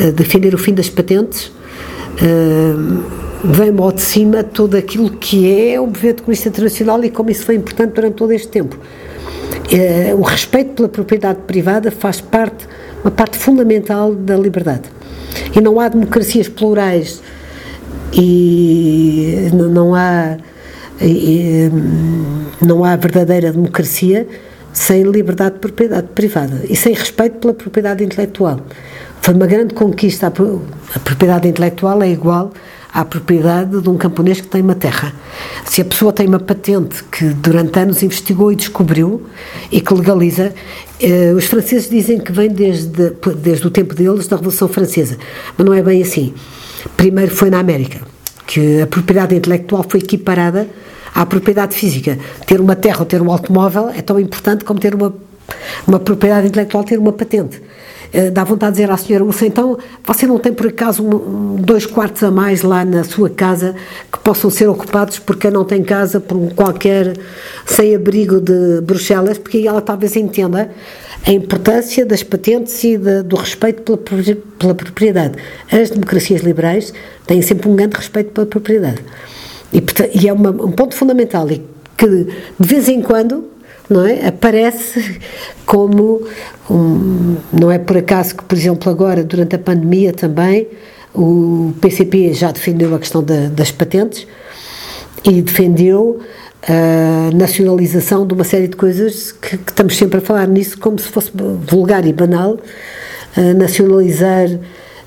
uh, 0.00 0.12
defender 0.12 0.54
o 0.54 0.58
fim 0.58 0.74
das 0.74 0.88
patentes, 0.88 1.46
uh, 1.46 3.02
vem-me 3.44 3.80
ao 3.80 3.92
de 3.92 4.00
cima 4.00 4.42
tudo 4.42 4.76
aquilo 4.76 5.10
que 5.10 5.70
é 5.70 5.80
o 5.80 5.86
movimento 5.86 6.22
comunista 6.22 6.48
internacional 6.48 7.02
e 7.04 7.10
como 7.10 7.30
isso 7.30 7.44
foi 7.44 7.54
importante 7.54 7.92
durante 7.94 8.14
todo 8.14 8.32
este 8.32 8.48
tempo. 8.48 8.76
Uh, 8.76 10.16
o 10.18 10.22
respeito 10.22 10.72
pela 10.74 10.88
propriedade 10.88 11.40
privada 11.46 11.90
faz 11.90 12.20
parte, 12.20 12.66
uma 13.04 13.10
parte 13.10 13.36
fundamental 13.36 14.14
da 14.14 14.36
liberdade. 14.36 14.82
E 15.54 15.60
não 15.60 15.78
há 15.78 15.88
democracias 15.88 16.48
plurais 16.48 17.22
e 18.12 19.50
não 19.52 19.94
há 19.94 20.38
e, 21.00 21.70
não 22.60 22.84
há 22.84 22.96
verdadeira 22.96 23.52
democracia 23.52 24.26
sem 24.72 25.02
liberdade 25.02 25.54
de 25.54 25.60
propriedade 25.60 26.08
privada 26.14 26.62
e 26.68 26.76
sem 26.76 26.94
respeito 26.94 27.38
pela 27.38 27.54
propriedade 27.54 28.04
intelectual. 28.04 28.60
Foi 29.20 29.34
uma 29.34 29.46
grande 29.46 29.74
conquista. 29.74 30.28
A 30.28 30.98
propriedade 31.00 31.48
intelectual 31.48 32.02
é 32.02 32.10
igual 32.10 32.52
à 32.92 33.04
propriedade 33.04 33.80
de 33.80 33.88
um 33.88 33.96
camponês 33.96 34.40
que 34.40 34.46
tem 34.46 34.62
uma 34.62 34.74
terra. 34.74 35.12
Se 35.66 35.80
a 35.80 35.84
pessoa 35.84 36.12
tem 36.12 36.26
uma 36.26 36.38
patente 36.38 37.04
que 37.04 37.26
durante 37.26 37.78
anos 37.78 38.02
investigou 38.02 38.50
e 38.52 38.56
descobriu 38.56 39.26
e 39.70 39.80
que 39.80 39.92
legaliza, 39.92 40.54
eh, 41.00 41.32
os 41.36 41.44
franceses 41.44 41.90
dizem 41.90 42.18
que 42.18 42.32
vem 42.32 42.48
desde, 42.48 43.12
desde 43.36 43.66
o 43.66 43.70
tempo 43.70 43.94
deles, 43.94 44.26
da 44.26 44.36
Revolução 44.36 44.68
Francesa, 44.68 45.18
mas 45.56 45.66
não 45.66 45.74
é 45.74 45.82
bem 45.82 46.02
assim. 46.02 46.32
Primeiro 46.96 47.34
foi 47.34 47.50
na 47.50 47.58
América, 47.58 48.00
que 48.46 48.80
a 48.80 48.86
propriedade 48.86 49.34
intelectual 49.34 49.84
foi 49.86 50.00
equiparada 50.00 50.66
à 51.18 51.26
propriedade 51.26 51.74
física. 51.74 52.16
Ter 52.46 52.60
uma 52.60 52.76
terra 52.76 53.00
ou 53.00 53.04
ter 53.04 53.20
um 53.20 53.32
automóvel 53.32 53.90
é 53.90 54.00
tão 54.00 54.20
importante 54.20 54.64
como 54.64 54.78
ter 54.78 54.94
uma, 54.94 55.12
uma 55.84 55.98
propriedade 55.98 56.46
intelectual, 56.46 56.84
ter 56.84 56.96
uma 56.96 57.12
patente. 57.12 57.60
Uh, 58.14 58.30
dá 58.30 58.44
vontade 58.44 58.76
de 58.76 58.82
dizer 58.82 58.92
à 58.92 58.96
senhora 58.96 59.24
Ursa, 59.24 59.44
então 59.44 59.76
você 60.06 60.26
não 60.26 60.38
tem 60.38 60.52
por 60.52 60.68
acaso 60.68 61.02
um, 61.02 61.56
dois 61.56 61.84
quartos 61.84 62.22
a 62.22 62.30
mais 62.30 62.62
lá 62.62 62.84
na 62.84 63.02
sua 63.02 63.28
casa 63.28 63.74
que 64.10 64.18
possam 64.20 64.48
ser 64.48 64.66
ocupados 64.68 65.18
por 65.18 65.36
quem 65.36 65.50
não 65.50 65.64
tem 65.64 65.82
casa, 65.82 66.20
por 66.20 66.36
um 66.36 66.48
qualquer 66.48 67.14
sem-abrigo 67.66 68.40
de 68.40 68.80
Bruxelas, 68.80 69.36
porque 69.36 69.58
aí 69.58 69.66
ela 69.66 69.82
talvez 69.82 70.14
entenda 70.14 70.70
a 71.26 71.32
importância 71.32 72.06
das 72.06 72.22
patentes 72.22 72.82
e 72.84 72.96
de, 72.96 73.24
do 73.24 73.34
respeito 73.34 73.96
pela, 73.96 74.22
pela 74.58 74.74
propriedade. 74.74 75.34
As 75.70 75.90
democracias 75.90 76.42
liberais 76.42 76.94
têm 77.26 77.42
sempre 77.42 77.68
um 77.68 77.74
grande 77.74 77.96
respeito 77.96 78.30
pela 78.30 78.46
propriedade. 78.46 79.02
E, 79.72 79.82
e 80.14 80.28
é 80.28 80.32
uma, 80.32 80.50
um 80.50 80.72
ponto 80.72 80.94
fundamental 80.94 81.50
e 81.50 81.62
que 81.96 82.06
de 82.06 82.68
vez 82.68 82.88
em 82.88 83.02
quando 83.02 83.44
não 83.88 84.06
é? 84.06 84.26
aparece 84.26 85.20
como 85.66 86.22
um, 86.70 87.36
não 87.52 87.70
é 87.70 87.78
por 87.78 87.96
acaso 87.96 88.36
que 88.36 88.44
por 88.44 88.56
exemplo 88.56 88.90
agora 88.90 89.24
durante 89.24 89.56
a 89.56 89.58
pandemia 89.58 90.12
também 90.12 90.68
o 91.14 91.72
PCP 91.80 92.32
já 92.32 92.52
defendeu 92.52 92.94
a 92.94 92.98
questão 92.98 93.22
da, 93.22 93.48
das 93.48 93.70
patentes 93.70 94.26
e 95.24 95.42
defendeu 95.42 96.20
a 96.62 97.34
nacionalização 97.34 98.26
de 98.26 98.34
uma 98.34 98.44
série 98.44 98.68
de 98.68 98.76
coisas 98.76 99.32
que, 99.32 99.56
que 99.58 99.70
estamos 99.70 99.96
sempre 99.96 100.18
a 100.18 100.20
falar 100.20 100.46
nisso 100.46 100.78
como 100.78 100.98
se 100.98 101.08
fosse 101.08 101.30
vulgar 101.66 102.06
e 102.06 102.12
banal 102.12 102.58
nacionalizar 103.56 104.48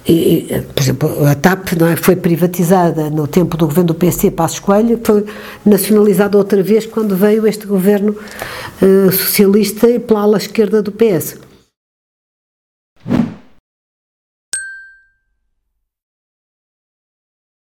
e, 0.07 0.63
por 0.73 0.81
exemplo, 0.81 1.27
a 1.27 1.35
TAP 1.35 1.73
não 1.79 1.87
é, 1.87 1.95
foi 1.95 2.15
privatizada 2.15 3.09
no 3.09 3.27
tempo 3.27 3.55
do 3.55 3.67
governo 3.67 3.89
do 3.89 3.95
PSD, 3.95 4.31
Passos 4.31 4.59
Coelho, 4.59 4.99
foi 5.03 5.25
nacionalizada 5.63 6.37
outra 6.37 6.63
vez 6.63 6.85
quando 6.85 7.15
veio 7.15 7.45
este 7.45 7.67
governo 7.67 8.15
uh, 8.81 9.11
socialista 9.11 9.87
e 9.89 9.99
pela 9.99 10.21
ala 10.21 10.37
esquerda 10.37 10.81
do 10.81 10.91
PS. 10.91 11.37